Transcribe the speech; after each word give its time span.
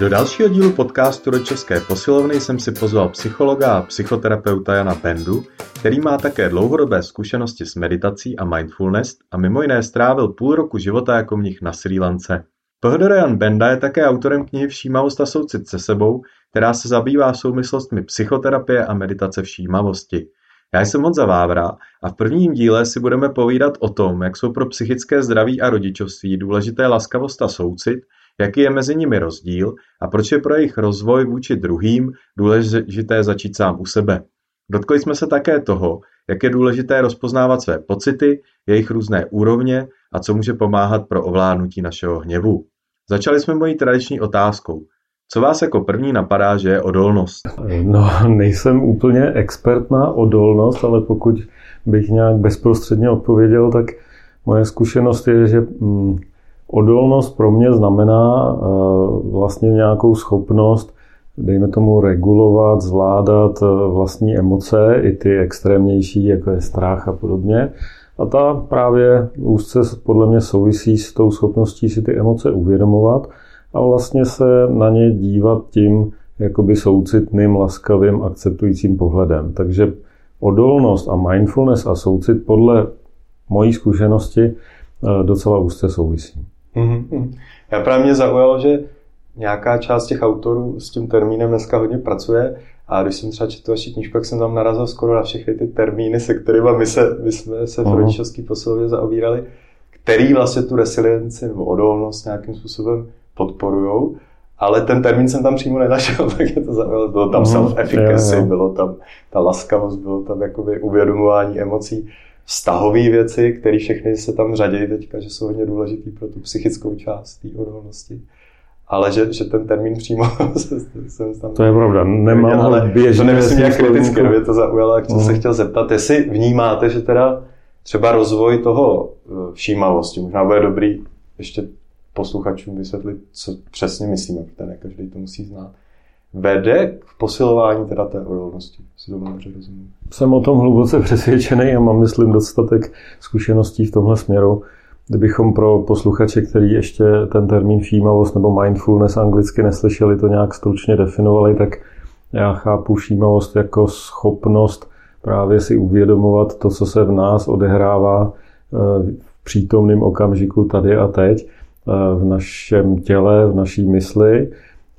Do 0.00 0.08
dalšího 0.08 0.48
dílu 0.48 0.72
podcastu 0.72 1.30
do 1.30 1.38
České 1.38 1.80
posilovny 1.80 2.40
jsem 2.40 2.58
si 2.58 2.72
pozval 2.72 3.08
psychologa 3.08 3.72
a 3.72 3.82
psychoterapeuta 3.82 4.74
Jana 4.74 4.94
Bendu, 4.94 5.44
který 5.78 6.00
má 6.00 6.18
také 6.18 6.48
dlouhodobé 6.48 7.02
zkušenosti 7.02 7.66
s 7.66 7.74
meditací 7.74 8.38
a 8.38 8.44
mindfulness 8.44 9.16
a 9.30 9.36
mimo 9.36 9.62
jiné 9.62 9.82
strávil 9.82 10.28
půl 10.28 10.54
roku 10.54 10.78
života 10.78 11.16
jako 11.16 11.36
mnich 11.36 11.62
na 11.62 11.72
Sri 11.72 12.00
Lance. 12.00 12.44
Pohodor 12.80 13.12
Jan 13.12 13.36
Benda 13.36 13.70
je 13.70 13.76
také 13.76 14.06
autorem 14.06 14.44
knihy 14.44 14.68
Všímavost 14.68 15.20
a 15.20 15.26
soucit 15.26 15.68
se 15.68 15.78
sebou, 15.78 16.22
která 16.50 16.74
se 16.74 16.88
zabývá 16.88 17.34
souvislostmi 17.34 18.02
psychoterapie 18.02 18.86
a 18.86 18.94
meditace 18.94 19.42
všímavosti. 19.42 20.26
Já 20.74 20.80
jsem 20.80 21.00
moc 21.00 21.18
Vávra 21.18 21.70
a 22.02 22.08
v 22.08 22.16
prvním 22.16 22.52
díle 22.52 22.86
si 22.86 23.00
budeme 23.00 23.28
povídat 23.28 23.72
o 23.80 23.88
tom, 23.88 24.22
jak 24.22 24.36
jsou 24.36 24.52
pro 24.52 24.66
psychické 24.66 25.22
zdraví 25.22 25.60
a 25.60 25.70
rodičovství 25.70 26.36
důležité 26.36 26.86
laskavost 26.86 27.42
a 27.42 27.48
soucit, 27.48 28.00
jaký 28.40 28.60
je 28.60 28.70
mezi 28.70 28.96
nimi 28.96 29.18
rozdíl 29.18 29.74
a 30.02 30.06
proč 30.08 30.32
je 30.32 30.38
pro 30.38 30.54
jejich 30.54 30.78
rozvoj 30.78 31.24
vůči 31.24 31.56
druhým 31.56 32.12
důležité 32.38 33.24
začít 33.24 33.56
sám 33.56 33.80
u 33.80 33.86
sebe. 33.86 34.22
Dotkli 34.70 35.00
jsme 35.00 35.14
se 35.14 35.26
také 35.26 35.60
toho, 35.60 36.00
jak 36.28 36.42
je 36.42 36.50
důležité 36.50 37.00
rozpoznávat 37.00 37.62
své 37.62 37.78
pocity, 37.78 38.42
jejich 38.66 38.90
různé 38.90 39.26
úrovně 39.26 39.86
a 40.12 40.20
co 40.20 40.34
může 40.34 40.52
pomáhat 40.52 41.08
pro 41.08 41.24
ovládnutí 41.24 41.82
našeho 41.82 42.20
hněvu. 42.20 42.64
Začali 43.10 43.40
jsme 43.40 43.54
mojí 43.54 43.74
tradiční 43.74 44.20
otázkou. 44.20 44.82
Co 45.32 45.40
vás 45.40 45.62
jako 45.62 45.80
první 45.80 46.12
napadá, 46.12 46.56
že 46.56 46.68
je 46.70 46.82
odolnost? 46.82 47.40
No, 47.82 48.10
nejsem 48.28 48.82
úplně 48.82 49.32
expert 49.32 49.90
na 49.90 50.12
odolnost, 50.12 50.84
ale 50.84 51.00
pokud 51.00 51.34
bych 51.86 52.08
nějak 52.08 52.36
bezprostředně 52.36 53.10
odpověděl, 53.10 53.70
tak 53.72 53.84
moje 54.46 54.64
zkušenost 54.64 55.28
je, 55.28 55.48
že 55.48 55.60
mm, 55.60 56.16
odolnost 56.74 57.36
pro 57.36 57.50
mě 57.50 57.72
znamená 57.72 58.56
eh, 58.56 58.64
vlastně 59.30 59.68
nějakou 59.68 60.14
schopnost, 60.14 60.94
dejme 61.38 61.68
tomu, 61.68 62.00
regulovat, 62.00 62.80
zvládat 62.80 63.62
eh, 63.62 63.66
vlastní 63.88 64.36
emoce, 64.36 65.00
i 65.02 65.12
ty 65.12 65.38
extrémnější, 65.38 66.24
jako 66.24 66.50
je 66.50 66.60
strach 66.60 67.08
a 67.08 67.12
podobně. 67.12 67.72
A 68.18 68.26
ta 68.26 68.54
právě 68.54 69.28
úzce 69.38 69.80
podle 70.02 70.26
mě 70.26 70.40
souvisí 70.40 70.98
s 70.98 71.12
tou 71.12 71.30
schopností 71.30 71.88
si 71.88 72.02
ty 72.02 72.18
emoce 72.18 72.50
uvědomovat 72.50 73.28
a 73.74 73.80
vlastně 73.80 74.24
se 74.24 74.44
na 74.68 74.90
ně 74.90 75.10
dívat 75.10 75.62
tím 75.70 76.10
jakoby 76.38 76.76
soucitným, 76.76 77.56
laskavým, 77.56 78.22
akceptujícím 78.22 78.96
pohledem. 78.96 79.52
Takže 79.52 79.92
odolnost 80.40 81.08
a 81.08 81.16
mindfulness 81.16 81.86
a 81.86 81.94
soucit 81.94 82.46
podle 82.46 82.86
mojí 83.48 83.72
zkušenosti 83.72 84.42
eh, 84.42 85.24
docela 85.24 85.58
úzce 85.58 85.88
souvisí. 85.88 86.53
Mm-hmm. 86.76 87.34
Já 87.70 87.80
právě 87.80 88.04
mě 88.04 88.14
zaujalo, 88.14 88.58
že 88.58 88.78
nějaká 89.36 89.78
část 89.78 90.06
těch 90.06 90.22
autorů 90.22 90.80
s 90.80 90.90
tím 90.90 91.08
termínem 91.08 91.48
dneska 91.48 91.78
hodně 91.78 91.98
pracuje 91.98 92.56
a 92.88 93.02
když 93.02 93.14
jsem 93.14 93.30
třeba 93.30 93.50
četl 93.50 93.72
vaši 93.72 93.92
knížku, 93.92 94.12
tak 94.12 94.24
jsem 94.24 94.38
tam 94.38 94.54
narazil 94.54 94.86
skoro 94.86 95.14
na 95.14 95.22
všechny 95.22 95.54
ty 95.54 95.66
termíny, 95.66 96.20
se 96.20 96.34
kterými 96.34 96.70
my, 96.78 96.86
se, 96.86 97.18
my 97.22 97.32
jsme 97.32 97.66
se 97.66 97.82
v 97.82 97.86
uh-huh. 97.86 97.96
rodičovský 97.96 98.42
posilově 98.42 98.88
zaobírali, 98.88 99.44
který 99.90 100.34
vlastně 100.34 100.62
tu 100.62 100.76
resilienci 100.76 101.48
nebo 101.48 101.64
odolnost 101.64 102.24
nějakým 102.24 102.54
způsobem 102.54 103.06
podporují. 103.34 104.16
Ale 104.58 104.80
ten 104.80 105.02
termín 105.02 105.28
jsem 105.28 105.42
tam 105.42 105.56
přímo 105.56 105.78
nenašel, 105.78 106.30
tak 106.38 106.56
je 106.56 106.62
to 106.62 106.72
zaujalo. 106.72 107.08
Bylo 107.08 107.28
tam 107.28 107.42
uh-huh. 107.42 107.52
self-efficacy, 107.52 108.46
bylo 108.46 108.72
tam 108.72 108.94
ta 109.30 109.40
laskavost, 109.40 109.98
bylo 109.98 110.22
tam 110.22 110.42
jakoby 110.42 110.80
uvědomování 110.80 111.60
emocí, 111.60 112.08
vztahové 112.44 113.10
věci, 113.10 113.52
které 113.52 113.78
všechny 113.78 114.16
se 114.16 114.32
tam 114.32 114.56
řadí 114.56 114.86
teďka, 114.86 115.20
že 115.20 115.30
jsou 115.30 115.46
hodně 115.46 115.66
důležité 115.66 116.10
pro 116.10 116.28
tu 116.28 116.40
psychickou 116.40 116.94
část 116.94 117.36
té 117.36 117.48
odolnosti 117.56 118.20
ale 118.88 119.12
že, 119.12 119.32
že 119.32 119.44
ten 119.44 119.66
termín 119.66 119.96
přímo 119.96 120.24
jsem 121.08 121.40
tam... 121.40 121.54
To 121.54 121.62
je 121.62 121.72
pravda, 121.72 122.04
nemám 122.04 122.60
ale 122.60 122.90
běžně. 122.94 123.16
To 123.16 123.24
nemyslím 123.24 123.58
nějak 123.58 123.76
kriticky, 123.76 124.22
mě 124.22 124.40
to 124.40 124.54
zaujalo, 124.54 124.96
jak 124.96 125.06
to 125.06 125.20
se 125.20 125.30
mhm. 125.30 125.38
chtěl 125.40 125.54
zeptat, 125.54 125.90
jestli 125.90 126.30
vnímáte, 126.30 126.90
že 126.90 127.00
teda 127.00 127.44
třeba 127.82 128.12
rozvoj 128.12 128.58
toho 128.58 129.12
eh, 129.26 129.32
všímavosti, 129.52 130.20
možná 130.20 130.44
bude 130.44 130.60
dobrý 130.60 131.04
ještě 131.38 131.64
posluchačům 132.12 132.78
vysvětlit, 132.78 133.16
co 133.32 133.56
přesně 133.70 134.06
myslíme, 134.06 134.42
protože 134.42 134.68
ne 134.68 134.76
každý 134.76 135.10
to 135.10 135.18
musí 135.18 135.44
znát, 135.44 135.72
vede 136.34 136.86
k 136.86 137.18
posilování 137.18 137.86
teda 137.86 138.04
té 138.04 138.20
odolnosti. 138.20 138.82
Si 138.96 139.10
to 139.10 139.18
rozumím. 139.56 139.90
Jsem 140.10 140.32
o 140.32 140.40
tom 140.40 140.58
hluboce 140.58 141.00
přesvědčený 141.00 141.74
a 141.74 141.80
mám, 141.80 142.00
myslím, 142.00 142.32
dostatek 142.32 142.92
zkušeností 143.20 143.86
v 143.86 143.90
tomhle 143.90 144.16
směru. 144.16 144.62
Kdybychom 145.08 145.54
pro 145.54 145.78
posluchače, 145.78 146.42
který 146.42 146.72
ještě 146.72 147.04
ten 147.32 147.48
termín 147.48 147.80
všímavost 147.80 148.34
nebo 148.34 148.62
mindfulness 148.62 149.16
anglicky 149.16 149.62
neslyšeli, 149.62 150.18
to 150.18 150.28
nějak 150.28 150.54
stručně 150.54 150.96
definovali, 150.96 151.54
tak 151.54 151.76
já 152.32 152.52
chápu 152.52 152.94
všímavost 152.94 153.56
jako 153.56 153.88
schopnost 153.88 154.90
právě 155.22 155.60
si 155.60 155.76
uvědomovat 155.76 156.58
to, 156.58 156.70
co 156.70 156.86
se 156.86 157.04
v 157.04 157.12
nás 157.12 157.48
odehrává 157.48 158.32
eh, 158.32 158.76
v 159.20 159.44
přítomném 159.44 160.02
okamžiku 160.02 160.64
tady 160.64 160.96
a 160.96 161.08
teď, 161.08 161.46
eh, 161.46 162.14
v 162.14 162.24
našem 162.24 162.98
těle, 162.98 163.46
v 163.46 163.54
naší 163.54 163.86
mysli 163.86 164.50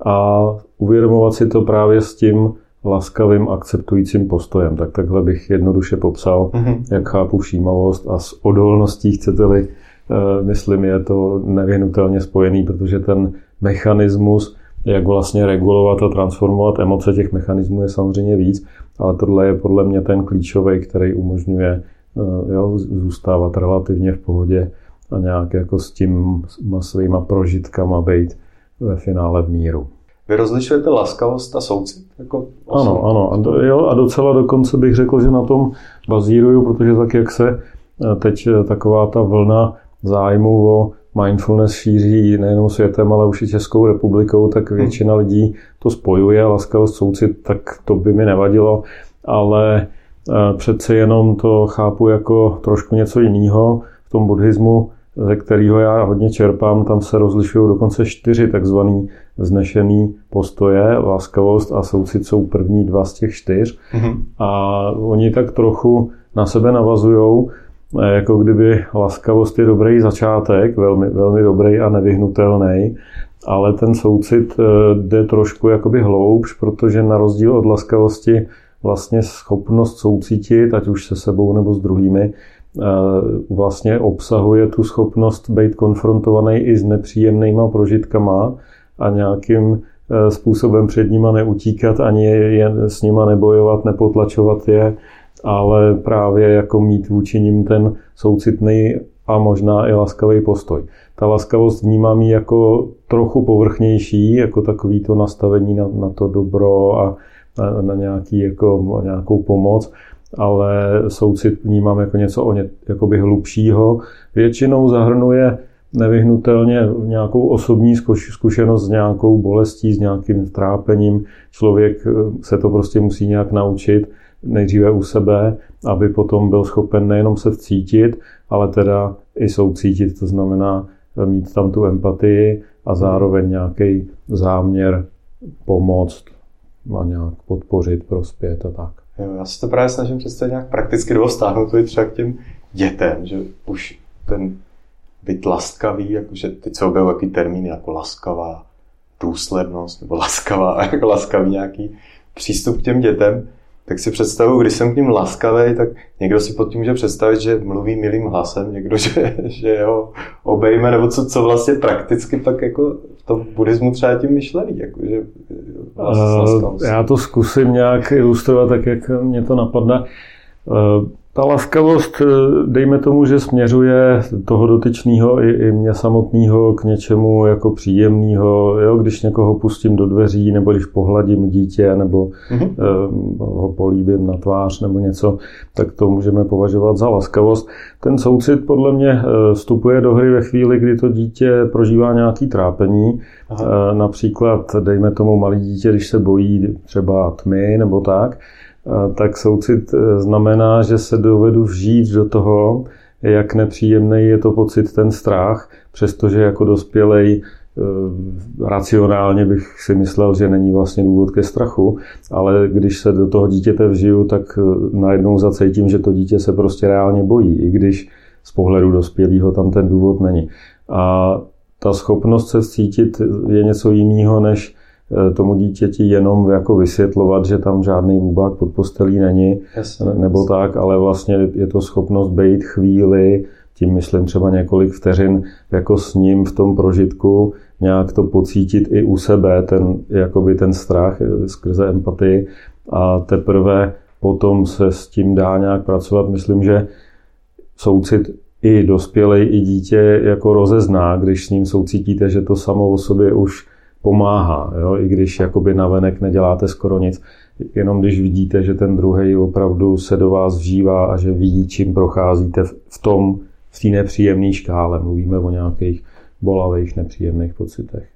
a 0.05 0.47
uvědomovat 0.77 1.33
si 1.33 1.47
to 1.47 1.61
právě 1.61 2.01
s 2.01 2.15
tím 2.15 2.53
laskavým, 2.85 3.49
akceptujícím 3.49 4.27
postojem. 4.27 4.75
Tak 4.75 4.91
takhle 4.91 5.21
bych 5.21 5.49
jednoduše 5.49 5.97
popsal, 5.97 6.49
mm-hmm. 6.53 6.83
jak 6.91 7.09
chápu 7.09 7.37
všímavost 7.37 8.07
a 8.09 8.19
s 8.19 8.45
odolností, 8.45 9.11
chcete-li, 9.11 9.67
Eh, 10.11 10.43
myslím, 10.43 10.83
je 10.83 10.99
to 10.99 11.41
nevyhnutelně 11.45 12.21
spojený, 12.21 12.63
protože 12.63 12.99
ten 12.99 13.33
mechanismus, 13.61 14.57
jak 14.85 15.05
vlastně 15.05 15.45
regulovat 15.45 16.03
a 16.03 16.09
transformovat 16.09 16.79
emoce, 16.79 17.13
těch 17.13 17.31
mechanismů 17.31 17.81
je 17.81 17.89
samozřejmě 17.89 18.35
víc, 18.35 18.65
ale 18.99 19.15
tohle 19.15 19.47
je 19.47 19.53
podle 19.53 19.83
mě 19.83 20.01
ten 20.01 20.23
klíčový, 20.23 20.79
který 20.79 21.13
umožňuje 21.13 21.83
eh, 22.17 22.53
jo, 22.53 22.77
zůstávat 22.77 23.57
relativně 23.57 24.11
v 24.11 24.19
pohodě 24.19 24.71
a 25.11 25.19
nějak 25.19 25.53
jako 25.53 25.79
s 25.79 25.91
tím 25.91 26.43
svýma 26.79 27.21
prožitkama 27.21 28.01
být 28.01 28.37
ve 28.79 28.95
finále 28.95 29.41
v 29.41 29.49
míru. 29.49 29.87
Vy 30.29 30.35
rozlišujete 30.35 30.89
laskavost 30.89 31.55
a 31.55 31.61
soucit? 31.61 32.05
Jako 32.19 32.45
ano, 32.69 33.03
ano. 33.03 33.33
A, 33.33 33.37
do, 33.37 33.61
jo, 33.61 33.85
a 33.85 33.93
docela 33.93 34.33
dokonce 34.33 34.77
bych 34.77 34.95
řekl, 34.95 35.21
že 35.21 35.31
na 35.31 35.43
tom 35.43 35.71
bazíruju, 36.09 36.73
protože 36.73 36.95
tak, 36.95 37.13
jak 37.13 37.31
se 37.31 37.49
eh, 37.49 38.15
teď 38.15 38.47
taková 38.67 39.07
ta 39.07 39.21
vlna 39.21 39.73
zájmu 40.03 40.69
o 40.69 40.91
mindfulness 41.23 41.73
šíří 41.73 42.37
nejenom 42.37 42.69
světem, 42.69 43.13
ale 43.13 43.25
už 43.25 43.41
i 43.41 43.47
Českou 43.47 43.85
republikou, 43.85 44.47
tak 44.47 44.69
hmm. 44.69 44.79
většina 44.79 45.15
lidí 45.15 45.55
to 45.79 45.89
spojuje, 45.89 46.45
laskavost 46.45 46.95
soucit, 46.95 47.43
tak 47.43 47.57
to 47.85 47.95
by 47.95 48.13
mi 48.13 48.25
nevadilo, 48.25 48.83
ale 49.25 49.87
eh, 50.29 50.57
přece 50.57 50.95
jenom 50.95 51.35
to 51.35 51.67
chápu 51.67 52.07
jako 52.07 52.59
trošku 52.63 52.95
něco 52.95 53.19
jiného. 53.19 53.81
V 54.05 54.09
tom 54.09 54.27
buddhismu, 54.27 54.91
ze 55.15 55.35
kterého 55.35 55.79
já 55.79 56.03
hodně 56.03 56.29
čerpám, 56.29 56.85
tam 56.85 57.01
se 57.01 57.17
rozlišují 57.17 57.67
dokonce 57.67 58.05
čtyři 58.05 58.47
takzvaný 58.47 59.09
vznešený 59.37 60.15
postoje. 60.29 60.97
Láskavost 60.97 61.71
a 61.71 61.83
soucit 61.83 62.25
jsou 62.25 62.47
první 62.47 62.85
dva 62.85 63.05
z 63.05 63.13
těch 63.13 63.33
čtyř. 63.33 63.79
Mm-hmm. 63.93 64.17
A 64.39 64.91
oni 64.91 65.31
tak 65.31 65.51
trochu 65.51 66.11
na 66.35 66.45
sebe 66.45 66.71
navazují 66.71 67.47
jako 68.01 68.37
kdyby 68.37 68.85
laskavost 68.93 69.59
je 69.59 69.65
dobrý 69.65 70.01
začátek, 70.01 70.77
velmi, 70.77 71.09
velmi 71.09 71.41
dobrý 71.41 71.79
a 71.79 71.89
nevyhnutelný, 71.89 72.97
ale 73.47 73.73
ten 73.73 73.95
soucit 73.95 74.55
eh, 74.59 74.63
jde 75.01 75.23
trošku 75.23 75.69
jakoby 75.69 76.01
hloubš, 76.01 76.53
protože 76.53 77.03
na 77.03 77.17
rozdíl 77.17 77.57
od 77.57 77.65
laskavosti 77.65 78.47
vlastně 78.83 79.23
schopnost 79.23 79.97
soucítit, 79.97 80.73
ať 80.73 80.87
už 80.87 81.05
se 81.05 81.15
sebou 81.15 81.53
nebo 81.53 81.73
s 81.73 81.79
druhými, 81.79 82.21
eh, 82.21 82.33
vlastně 83.49 83.99
obsahuje 83.99 84.67
tu 84.67 84.83
schopnost 84.83 85.49
být 85.49 85.75
konfrontovaný 85.75 86.57
i 86.57 86.77
s 86.77 86.83
nepříjemnýma 86.83 87.67
prožitkama 87.67 88.55
a 88.99 89.09
nějakým 89.09 89.81
eh, 90.09 90.31
způsobem 90.31 90.87
před 90.87 91.11
nima 91.11 91.31
neutíkat, 91.31 91.99
ani 91.99 92.25
je 92.25 92.71
s 92.87 93.01
nima 93.01 93.25
nebojovat, 93.25 93.85
nepotlačovat 93.85 94.67
je, 94.67 94.95
ale 95.43 95.95
právě 95.95 96.49
jako 96.49 96.81
mít 96.81 97.09
vůči 97.09 97.39
ním 97.39 97.63
ten 97.63 97.93
soucitný 98.15 98.95
a 99.27 99.37
možná 99.37 99.87
i 99.87 99.93
laskavý 99.93 100.41
postoj. 100.41 100.83
Ta 101.15 101.27
laskavost 101.27 101.83
vnímám 101.83 102.21
ji 102.21 102.31
jako 102.31 102.87
trochu 103.07 103.45
povrchnější, 103.45 104.35
jako 104.35 104.61
takový 104.61 104.99
to 104.99 105.15
nastavení 105.15 105.73
na, 105.73 105.87
na 105.93 106.09
to 106.09 106.27
dobro 106.27 106.99
a 106.99 107.17
na, 107.57 107.81
na 107.81 107.95
nějaký, 107.95 108.39
jako, 108.39 109.01
nějakou 109.03 109.43
pomoc, 109.43 109.91
ale 110.37 111.03
soucit 111.07 111.63
vnímám 111.63 111.99
jako 111.99 112.17
něco 112.17 112.43
o 112.43 112.53
ně, 112.53 112.69
jakoby 112.89 113.19
hlubšího. 113.19 113.99
Většinou 114.35 114.89
zahrnuje 114.89 115.57
nevyhnutelně 115.93 116.81
nějakou 117.03 117.47
osobní 117.47 117.95
zkušenost 118.15 118.85
s 118.85 118.89
nějakou 118.89 119.37
bolestí, 119.37 119.93
s 119.93 119.99
nějakým 119.99 120.49
trápením. 120.49 121.25
Člověk 121.51 121.97
se 122.41 122.57
to 122.57 122.69
prostě 122.69 122.99
musí 122.99 123.27
nějak 123.27 123.51
naučit 123.51 124.09
nejdříve 124.43 124.91
u 124.91 125.03
sebe, 125.03 125.57
aby 125.85 126.09
potom 126.09 126.49
byl 126.49 126.63
schopen 126.63 127.07
nejenom 127.07 127.37
se 127.37 127.51
vcítit, 127.51 128.19
ale 128.49 128.67
teda 128.67 129.15
i 129.35 129.49
soucítit, 129.49 130.19
to 130.19 130.27
znamená 130.27 130.87
mít 131.25 131.53
tam 131.53 131.71
tu 131.71 131.85
empatii 131.85 132.63
a 132.85 132.95
zároveň 132.95 133.49
nějaký 133.49 134.09
záměr 134.27 135.05
pomoct 135.65 136.23
a 136.99 137.03
nějak 137.03 137.33
podpořit, 137.47 138.03
prospět 138.03 138.65
a 138.65 138.69
tak. 138.69 139.04
Jo, 139.19 139.35
já 139.37 139.45
si 139.45 139.59
to 139.59 139.67
právě 139.67 139.89
snažím 139.89 140.17
představit 140.17 140.51
nějak 140.51 140.69
prakticky 140.69 141.13
nebo 141.13 141.29
stáhnout 141.29 141.71
to 141.71 141.77
i 141.77 141.83
třeba 141.83 142.05
k 142.05 142.13
těm 142.13 142.37
dětem, 142.73 143.25
že 143.25 143.37
už 143.65 143.99
ten 144.25 144.57
být 145.23 145.45
laskavý, 145.45 146.11
jakože 146.11 146.49
teď 146.49 146.75
se 146.75 146.85
objevují 146.85 147.15
jaký 147.15 147.27
termíny 147.27 147.69
jako 147.69 147.91
laskavá 147.91 148.65
důslednost 149.19 150.01
nebo 150.01 150.15
laskavá, 150.15 150.83
jako 150.91 151.07
laskavý 151.07 151.51
nějaký 151.51 151.97
přístup 152.33 152.77
k 152.77 152.81
těm 152.81 153.01
dětem, 153.01 153.49
tak 153.87 153.99
si 153.99 154.11
představuju, 154.11 154.61
když 154.61 154.73
jsem 154.73 154.93
k 154.93 154.95
ním 154.95 155.09
laskavý, 155.09 155.75
tak 155.75 155.89
někdo 156.19 156.39
si 156.39 156.53
pod 156.53 156.71
tím 156.71 156.79
může 156.79 156.93
představit, 156.93 157.41
že 157.41 157.59
mluví 157.63 157.95
milým 157.95 158.27
hlasem, 158.27 158.73
někdo, 158.73 158.97
že, 159.05 159.35
že 159.43 159.85
ho 159.85 160.11
obejme, 160.43 160.91
nebo 160.91 161.07
co, 161.07 161.25
co 161.25 161.43
vlastně 161.43 161.73
prakticky 161.73 162.37
pak 162.37 162.61
jako 162.61 162.95
v 163.17 163.25
tom 163.25 163.45
buddhismu 163.55 163.91
třeba 163.91 164.15
tím 164.15 164.31
myšlený. 164.31 164.77
Jako, 164.77 164.99
že 165.03 165.21
uh, 165.95 166.83
já 166.83 167.03
to 167.03 167.17
zkusím 167.17 167.73
nějak 167.73 168.11
ilustrovat 168.11 168.69
tak, 168.69 168.85
jak 168.85 169.09
mě 169.09 169.41
to 169.41 169.55
napadne. 169.55 170.03
Ta 171.35 171.45
laskavost, 171.45 172.21
eh, 172.21 172.25
dejme 172.67 172.99
tomu, 172.99 173.25
že 173.25 173.39
směřuje 173.39 174.21
toho 174.45 174.67
dotyčného 174.67 175.43
i, 175.43 175.51
i 175.51 175.71
mě 175.71 175.93
samotného 175.93 176.73
k 176.73 176.83
něčemu 176.83 177.45
jako 177.45 177.71
příjemného, 177.71 178.79
jo, 178.79 178.97
když 178.97 179.23
někoho 179.23 179.59
pustím 179.59 179.95
do 179.95 180.05
dveří, 180.05 180.51
nebo 180.51 180.71
když 180.71 180.85
pohladím 180.85 181.49
dítě, 181.49 181.95
nebo 181.95 182.25
mm-hmm. 182.25 182.69
uh, 183.39 183.61
ho 183.61 183.73
políbím 183.73 184.27
na 184.27 184.37
tvář, 184.37 184.81
nebo 184.81 184.99
něco, 184.99 185.37
tak 185.73 185.91
to 185.91 186.09
můžeme 186.09 186.45
považovat 186.45 186.97
za 186.97 187.09
laskavost. 187.09 187.67
Ten 187.99 188.17
soucit 188.17 188.65
podle 188.65 188.93
mě 188.93 189.11
eh, 189.11 189.53
vstupuje 189.53 190.01
do 190.01 190.13
hry 190.13 190.31
ve 190.31 190.41
chvíli, 190.41 190.79
kdy 190.79 190.97
to 190.97 191.09
dítě 191.09 191.51
prožívá 191.71 192.13
nějaký 192.13 192.47
trápení. 192.47 193.19
Aha. 193.49 193.91
Uh, 193.91 193.97
například, 193.97 194.75
dejme 194.79 195.11
tomu 195.11 195.37
malý 195.37 195.59
dítě, 195.59 195.89
když 195.89 196.07
se 196.07 196.19
bojí 196.19 196.77
třeba 196.85 197.31
tmy 197.31 197.77
nebo 197.77 198.01
tak, 198.01 198.37
tak 199.15 199.37
soucit 199.37 199.93
e, 199.93 200.19
znamená, 200.19 200.81
že 200.81 200.97
se 200.97 201.17
dovedu 201.17 201.63
vžít 201.63 202.13
do 202.13 202.29
toho, 202.29 202.83
jak 203.21 203.55
nepříjemný 203.55 204.23
je 204.23 204.37
to 204.37 204.51
pocit 204.51 204.93
ten 204.93 205.11
strach, 205.11 205.69
přestože 205.91 206.41
jako 206.41 206.65
dospělej 206.65 207.41
e, 207.41 207.41
racionálně 208.65 209.45
bych 209.45 209.81
si 209.81 209.95
myslel, 209.95 210.35
že 210.35 210.49
není 210.49 210.71
vlastně 210.71 211.03
důvod 211.03 211.31
ke 211.31 211.43
strachu, 211.43 211.97
ale 212.31 212.69
když 212.71 212.99
se 212.99 213.11
do 213.11 213.27
toho 213.27 213.47
dítěte 213.47 213.87
vžiju, 213.87 214.23
tak 214.23 214.41
e, 214.57 214.61
najednou 214.97 215.39
zacítím, 215.39 215.89
že 215.89 215.99
to 215.99 216.13
dítě 216.13 216.39
se 216.39 216.53
prostě 216.53 216.87
reálně 216.87 217.23
bojí, 217.23 217.59
i 217.61 217.71
když 217.71 218.09
z 218.43 218.51
pohledu 218.51 218.91
dospělého 218.91 219.51
tam 219.51 219.71
ten 219.71 219.89
důvod 219.89 220.21
není. 220.21 220.49
A 220.89 221.41
ta 221.79 221.93
schopnost 221.93 222.49
se 222.49 222.61
cítit 222.61 223.21
je 223.49 223.63
něco 223.63 223.91
jiného, 223.91 224.39
než 224.39 224.75
Eh, 224.75 224.84
tomu 225.35 225.55
dítěti 225.55 226.03
jenom 226.03 226.49
jako 226.49 226.75
vysvětlovat, 226.75 227.45
že 227.45 227.57
tam 227.57 227.83
žádný 227.83 228.19
bubák 228.19 228.53
pod 228.53 228.73
postelí 228.73 229.19
není, 229.19 229.61
jasně, 229.75 230.05
nebo 230.05 230.39
jasně. 230.39 230.47
tak, 230.55 230.77
ale 230.77 230.97
vlastně 230.97 231.49
je 231.53 231.67
to 231.67 231.81
schopnost 231.81 232.29
být 232.29 232.63
chvíli, 232.63 233.45
tím 233.73 233.93
myslím 233.93 234.25
třeba 234.25 234.49
několik 234.49 234.93
vteřin, 234.93 235.43
jako 235.71 235.97
s 235.97 236.13
ním 236.13 236.45
v 236.45 236.51
tom 236.51 236.75
prožitku, 236.75 237.53
nějak 237.81 238.13
to 238.13 238.23
pocítit 238.23 238.87
i 238.91 239.03
u 239.03 239.17
sebe, 239.17 239.61
ten, 239.61 239.97
jakoby 240.09 240.55
ten 240.55 240.73
strach 240.73 241.21
eh, 241.21 241.47
skrze 241.47 241.89
empatii 241.89 242.47
a 242.89 243.19
teprve 243.19 243.93
potom 244.19 244.65
se 244.65 244.91
s 244.91 245.07
tím 245.07 245.35
dá 245.35 245.57
nějak 245.57 245.85
pracovat. 245.85 246.29
Myslím, 246.29 246.63
že 246.63 246.87
soucit 247.77 248.29
i 248.61 248.83
dospělej, 248.83 249.47
i 249.51 249.59
dítě 249.61 250.21
jako 250.23 250.53
rozezná, 250.53 251.17
když 251.17 251.45
s 251.45 251.49
ním 251.49 251.65
soucítíte, 251.65 252.29
že 252.29 252.41
to 252.41 252.55
samo 252.55 252.89
o 252.89 252.97
sobě 252.97 253.33
už 253.33 253.67
pomáhá, 254.05 254.73
jo? 254.81 254.97
i 254.97 255.07
když 255.07 255.39
jakoby 255.39 255.73
navenek 255.73 256.21
neděláte 256.21 256.67
skoro 256.67 256.99
nic. 256.99 257.21
Jenom 257.75 258.01
když 258.01 258.21
vidíte, 258.21 258.63
že 258.63 258.73
ten 258.73 258.97
druhý 258.97 259.35
opravdu 259.35 259.97
se 259.97 260.17
do 260.17 260.29
vás 260.29 260.57
vžívá 260.57 261.05
a 261.05 261.17
že 261.17 261.31
vidí, 261.31 261.67
čím 261.67 261.93
procházíte 261.93 262.63
v 262.89 263.01
tom, 263.01 263.39
v 263.69 263.81
té 263.81 263.87
nepříjemné 263.87 264.53
škále. 264.53 264.99
Mluvíme 264.99 265.39
o 265.39 265.49
nějakých 265.49 266.03
bolavých, 266.41 266.95
nepříjemných 266.95 267.53
pocitech. 267.53 268.07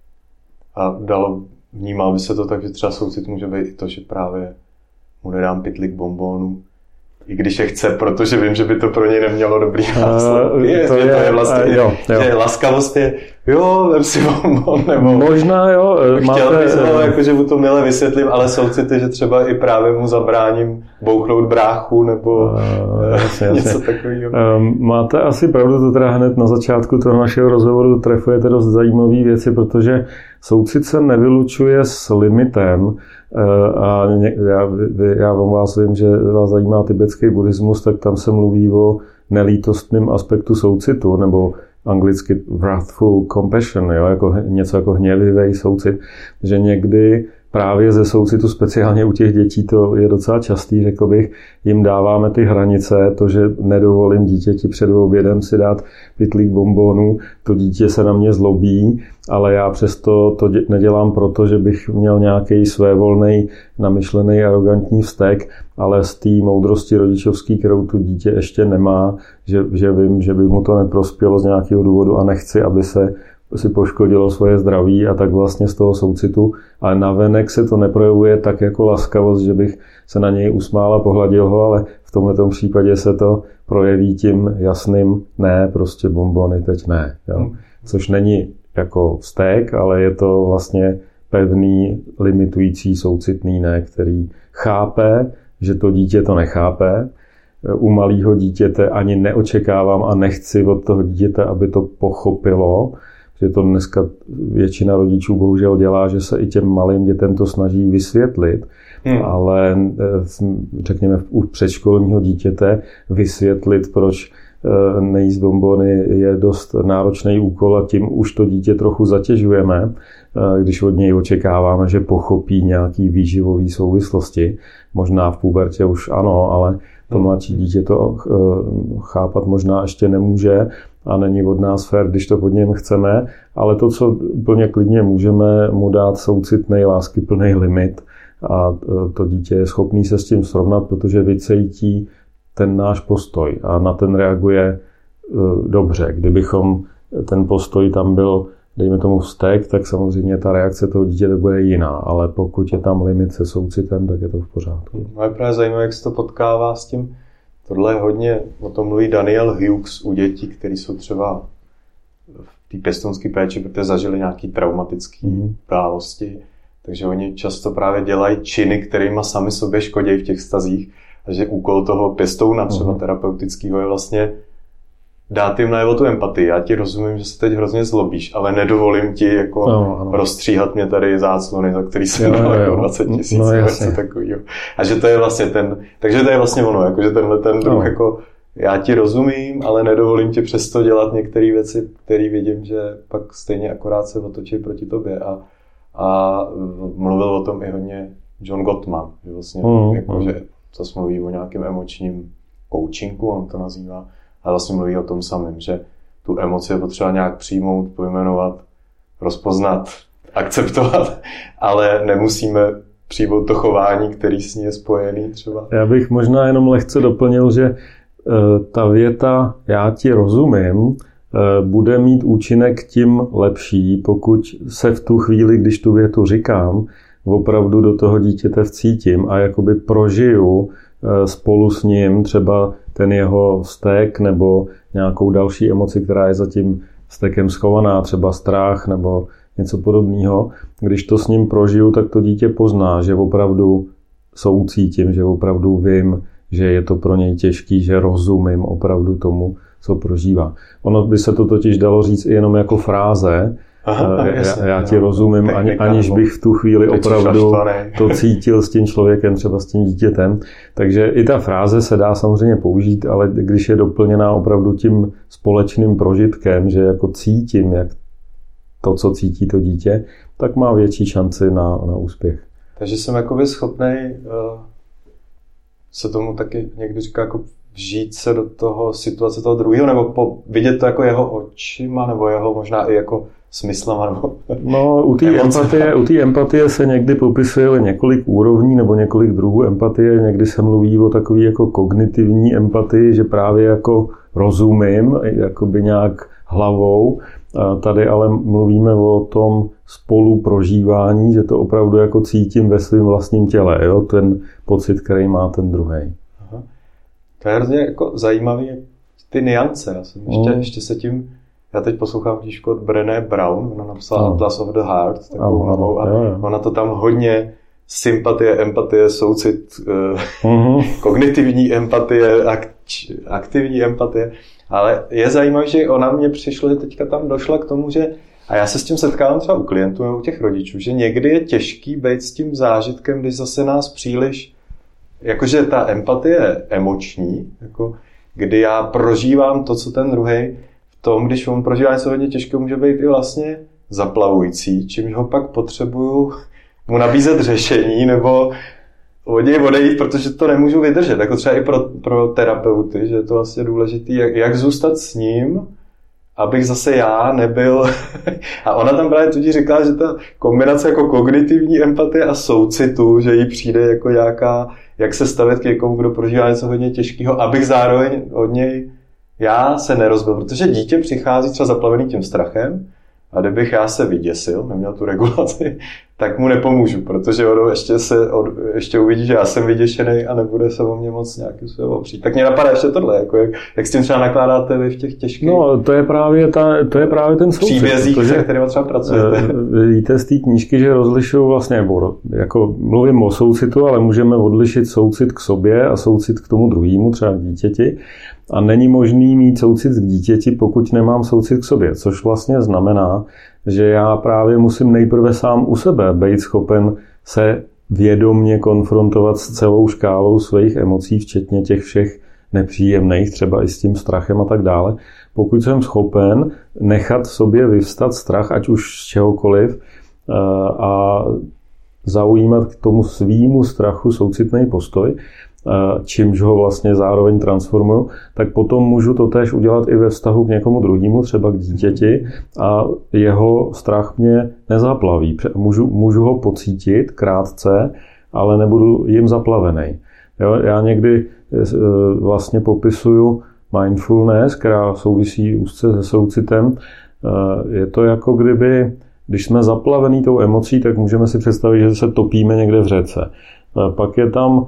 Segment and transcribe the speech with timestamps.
[0.76, 1.44] A dalo,
[1.74, 4.54] vnímal by se to tak, že třeba soucit může být i to, že právě
[5.24, 6.62] mu nedám pytlik bombónů,
[7.30, 10.54] i když je chce, protože vím, že by to pro něj nemělo dobrý následek.
[10.54, 12.22] Uh, je, to, je, to je vlastně, uh, jo, jo.
[12.24, 13.16] že laskavost je,
[13.48, 15.12] jo, vem si bonbon, nebo...
[15.12, 16.00] Možná, jo.
[16.18, 19.48] Chtěl máte, bych se ale jako, že mu to milé vysvětlím, ale soucity, že třeba
[19.50, 22.60] i právě mu zabráním bouchnout bráchu, nebo uh,
[23.12, 23.94] jasně, něco jasně.
[23.94, 24.32] takového.
[24.80, 29.52] Máte asi pravdu, to teda hned na začátku toho našeho rozhovoru trefujete dost zajímavé věci,
[29.52, 30.06] protože
[30.42, 32.96] soucit se nevylučuje s limitem,
[33.36, 34.08] Eh, a
[34.50, 34.70] já,
[35.18, 38.98] já vám vás vím, že vás zajímá tibetský buddhismus, tak tam se mluví o
[39.30, 41.54] nelítostném aspektu soucitu, nebo
[41.90, 46.00] anglicky wrathful compassion, jo, jako něco jako hněvivý soucit,
[46.44, 51.32] že někdy právě ze soucitu, speciálně u těch dětí, to je docela častý, řekl bych,
[51.66, 55.84] jim dáváme ty hranice, to, že nedovolím dítěti před obědem si dát
[56.18, 61.58] pytlík bombónů, to dítě se na mě zlobí, ale já přesto to nedělám proto, že
[61.58, 63.50] bych měl nějaký svévolný,
[63.80, 69.16] namyšlený, arrogantní vztek, ale z té moudrosti rodičovský, kterou tu dítě ještě nemá,
[69.46, 73.16] že, že vím, že by mu to neprospělo z nějakého důvodu a nechci, aby se
[73.56, 76.52] si poškodilo svoje zdraví a tak vlastně z toho soucitu.
[76.82, 79.78] Ale navenek se to neprojevuje tak jako laskavost, že bych
[80.08, 84.56] se na něj usmál a pohladil ho, ale v tomto případě se to projeví tím
[84.58, 87.18] jasným ne, prostě bombony teď ne.
[87.28, 87.38] Jo.
[87.38, 87.56] Hmm.
[87.86, 95.76] Což není jako vztek, ale je to vlastně pevný, limitující, soucitný ne, který chápe, že
[95.76, 97.10] to dítě to nechápe.
[97.74, 102.94] U malého dítěte ani neočekávám a nechci od toho dítěte, aby to pochopilo,
[103.42, 104.10] že to dneska
[104.52, 108.66] většina rodičů bohužel dělá, že se i těm malým dětem to snaží vysvětlit,
[109.04, 109.22] hmm.
[109.26, 110.06] ale eh,
[110.80, 114.32] řekněme u předškolního dítěte vysvětlit, proč
[114.66, 120.64] eh, nejíst bombony je dost náročný úkol a tím už to dítě trochu zatěžujeme, eh,
[120.64, 124.58] když od něj očekáváme, že pochopí nějaký výživový souvislosti.
[124.94, 126.80] Možná v pubertě už ano, ale
[127.10, 128.18] to mladší dítě to
[129.02, 130.70] chápat možná ještě nemůže
[131.06, 133.26] a není od nás fér, když to pod něm chceme,
[133.56, 136.84] ale to, co úplně klidně můžeme mu dát soucitný,
[137.28, 138.02] plný limit
[138.50, 142.08] a e, to dítě je schopný se s tím srovnat, protože vycejtí
[142.54, 144.80] ten náš postoj a na ten reaguje e,
[145.68, 146.14] dobře.
[146.18, 146.84] Kdybychom
[147.30, 148.48] ten postoj tam byl,
[148.80, 153.02] dejme tomu vztek, tak samozřejmě ta reakce toho dítěte bude jiná, ale pokud je tam
[153.02, 155.08] limit se soucitem, tak je to v pořádku.
[155.16, 157.16] No je právě zajímavé, jak se to potkává s tím
[157.70, 161.46] Tohle je hodně, o tom mluví Daniel Hughes u dětí, které jsou třeba
[162.44, 165.56] v té pěstounské péči, protože zažili nějaký traumatické mm.
[165.68, 166.40] události.
[166.82, 170.94] Takže oni často právě dělají činy, kterými sami sobě škodí v těch stazích.
[171.26, 173.00] A že úkol toho pěstouna třeba mm.
[173.00, 174.34] terapeutického je vlastně
[175.32, 176.48] dát jim najevo tu empatii.
[176.48, 180.12] Já ti rozumím, že se teď hrozně zlobíš, ale nedovolím ti jako no, ano.
[180.12, 184.40] rozstříhat mě tady záclony, za který jsem dal jako 20 tisíc no, něco takového.
[184.78, 187.60] A že to je vlastně ten, takže to je vlastně ono, jako že tenhle ten
[187.60, 187.84] druh no.
[187.84, 188.20] jako
[188.56, 193.72] já ti rozumím, ale nedovolím ti přesto dělat některé věci, které vidím, že pak stejně
[193.72, 195.20] akorát se otočí proti tobě.
[195.20, 195.40] A,
[195.96, 196.48] a
[196.96, 198.10] mluvil o tom i hodně
[198.42, 200.24] John Gottman, že vlastně mm, jako, mm.
[200.24, 200.44] že
[200.76, 202.34] zase mluví o nějakém emočním
[202.72, 204.08] coachingu, on to nazývá,
[204.44, 205.80] a vlastně mluví o tom samém, že
[206.26, 208.60] tu emoci je potřeba nějak přijmout, pojmenovat,
[209.22, 209.90] rozpoznat,
[210.34, 211.20] akceptovat,
[211.60, 212.60] ale nemusíme
[213.08, 215.68] přijmout to chování, který s ní je spojený třeba.
[215.72, 217.76] Já bych možná jenom lehce doplnil, že
[218.28, 225.00] Eh, ta věta já ti rozumím, eh, bude mít účinek tím lepší, pokud se v
[225.00, 226.86] tu chvíli, když tu větu říkám,
[227.26, 233.62] opravdu do toho dítěte vcítím a jakoby prožiju eh, spolu s ním třeba ten jeho
[233.64, 239.28] vztek nebo nějakou další emoci, která je za tím vztekem schovaná, třeba strach nebo
[239.58, 240.50] něco podobného.
[240.80, 243.88] Když to s ním prožiju, tak to dítě pozná, že opravdu
[244.36, 249.96] soucítím, že opravdu vím, že je to pro něj těžký, že rozumím opravdu tomu, co
[249.96, 250.54] prožívá.
[250.82, 253.58] Ono by se to totiž dalo říct i jenom jako fráze,
[253.90, 257.54] Aha, eh, jasně, já, já ti no, rozumím, ani, aniž bych v tu chvíli opravdu
[257.98, 260.40] to cítil s tím člověkem, třeba s tím dítětem.
[260.74, 265.96] Takže i ta fráze se dá samozřejmě použít, ale když je doplněná opravdu tím společným
[265.96, 267.88] prožitkem, že jako cítím, jak
[268.82, 270.06] to, co cítí to dítě,
[270.38, 272.40] tak má větší šanci na, na úspěch.
[272.80, 274.60] Takže jsem jakoby schopný uh
[275.92, 277.42] se tomu taky někdy říká jako
[277.74, 282.30] vžít se do toho situace toho druhého, nebo po, vidět to jako jeho očima, nebo
[282.30, 287.82] jeho možná i jako smyslama, nebo No, u té empatie, u empatie se někdy popisuje
[287.82, 290.22] několik úrovní nebo několik druhů empatie.
[290.22, 297.20] Někdy se mluví o takové jako kognitivní empatii, že právě jako rozumím, jakoby nějak hlavou.
[297.56, 303.48] A tady ale mluvíme o tom spoluprožívání, že to opravdu jako cítím ve svém vlastním
[303.48, 304.02] těle, jo?
[304.02, 306.14] ten pocit, který má ten druhý.
[307.44, 308.70] To je hrozně jako zajímavý,
[309.30, 309.94] ty niance.
[309.98, 310.58] Já jsem ještě, mm.
[310.58, 311.30] ještě se tím,
[311.74, 314.34] já teď poslouchám knížku od Brené Brown, ona napsala mm.
[314.34, 315.70] Atlas of the Heart, takovou mm.
[315.70, 316.44] novou, a mm.
[316.44, 317.54] ona to tam hodně
[317.88, 319.82] sympatie, empatie, soucit,
[320.44, 320.84] mm.
[321.02, 322.68] kognitivní empatie, ak,
[323.28, 324.32] aktivní empatie.
[324.70, 328.08] Ale je zajímavé, že ona mě přišla, že teďka tam došla k tomu, že
[328.50, 331.30] a já se s tím setkávám třeba u klientů nebo u těch rodičů, že někdy
[331.30, 334.54] je těžký být s tím zážitkem, když zase nás příliš,
[335.22, 337.96] jakože ta empatie je emoční, jako
[338.36, 340.58] kdy já prožívám to, co ten druhý
[341.02, 345.50] tom, když on prožívá něco hodně těžkého, může být i vlastně zaplavující, čímž ho pak
[345.50, 346.34] potřebuju
[346.88, 348.52] mu nabízet řešení nebo
[349.26, 351.20] od něj odejít, protože to nemůžu vydržet.
[351.20, 355.14] Jako třeba i pro, pro terapeuty, že je to vlastně důležité, jak, jak zůstat s
[355.14, 355.68] ním,
[356.38, 357.84] abych zase já nebyl...
[358.66, 363.36] a ona tam právě tudíž říkala, že ta kombinace jako kognitivní empatie a soucitu, že
[363.36, 367.66] jí přijde jako nějaká, jak se stavět k někomu, kdo prožívá něco hodně těžkého, abych
[367.66, 368.90] zároveň od něj
[369.40, 372.88] já se nerozbil, protože dítě přichází třeba zaplavený tím strachem
[373.32, 375.80] a kdybych já se vyděsil, neměl tu regulaci,
[376.20, 380.34] tak mu nepomůžu, protože ono ještě, se, od, ještě uvidí, že já jsem vyděšený a
[380.34, 382.22] nebude se o mě moc nějakým způsobem opřít.
[382.22, 385.14] Tak mě napadá ještě tohle, jako jak, jak s tím třeba nakládáte vy v těch
[385.14, 385.50] těžkých...
[385.50, 387.76] No, to je právě, ta, to je právě ten soucit.
[387.78, 389.38] Příbězích, protože, se kterými třeba pracujete.
[389.82, 394.36] Eh, víte z té knížky, že rozlišují vlastně, nebo jako mluvím o soucitu, ale můžeme
[394.36, 397.98] odlišit soucit k sobě a soucit k tomu druhému, třeba k dítěti.
[398.52, 403.26] A není možný mít soucit k dítěti, pokud nemám soucit k sobě, což vlastně znamená,
[403.66, 409.88] že já právě musím nejprve sám u sebe být schopen se vědomně konfrontovat s celou
[409.88, 412.20] škálou svých emocí, včetně těch všech
[412.54, 414.96] nepříjemných, třeba i s tím strachem a tak dále.
[415.34, 419.80] Pokud jsem schopen nechat v sobě vyvstat strach, ať už z čehokoliv,
[420.30, 420.34] eh,
[420.80, 421.26] a
[422.06, 425.16] zaujímat k tomu svýmu strachu soucitný postoj,
[426.06, 430.48] čímž ho vlastně zároveň transformuju, tak potom můžu to též udělat i ve vztahu k
[430.48, 432.26] někomu druhému, třeba k dítěti
[432.60, 435.38] a jeho strach mě nezaplaví.
[435.56, 437.94] Můžu, můžu ho pocítit krátce,
[438.34, 440.00] ale nebudu jim zaplavený.
[440.40, 441.64] Jo, já někdy e,
[442.20, 443.42] vlastně popisuju
[443.82, 446.76] mindfulness, která souvisí úzce se soucitem.
[446.76, 448.94] E, je to jako kdyby,
[449.28, 453.30] když jsme zaplavený tou emocí, tak můžeme si představit, že se topíme někde v řece.
[453.96, 454.68] Pak je tam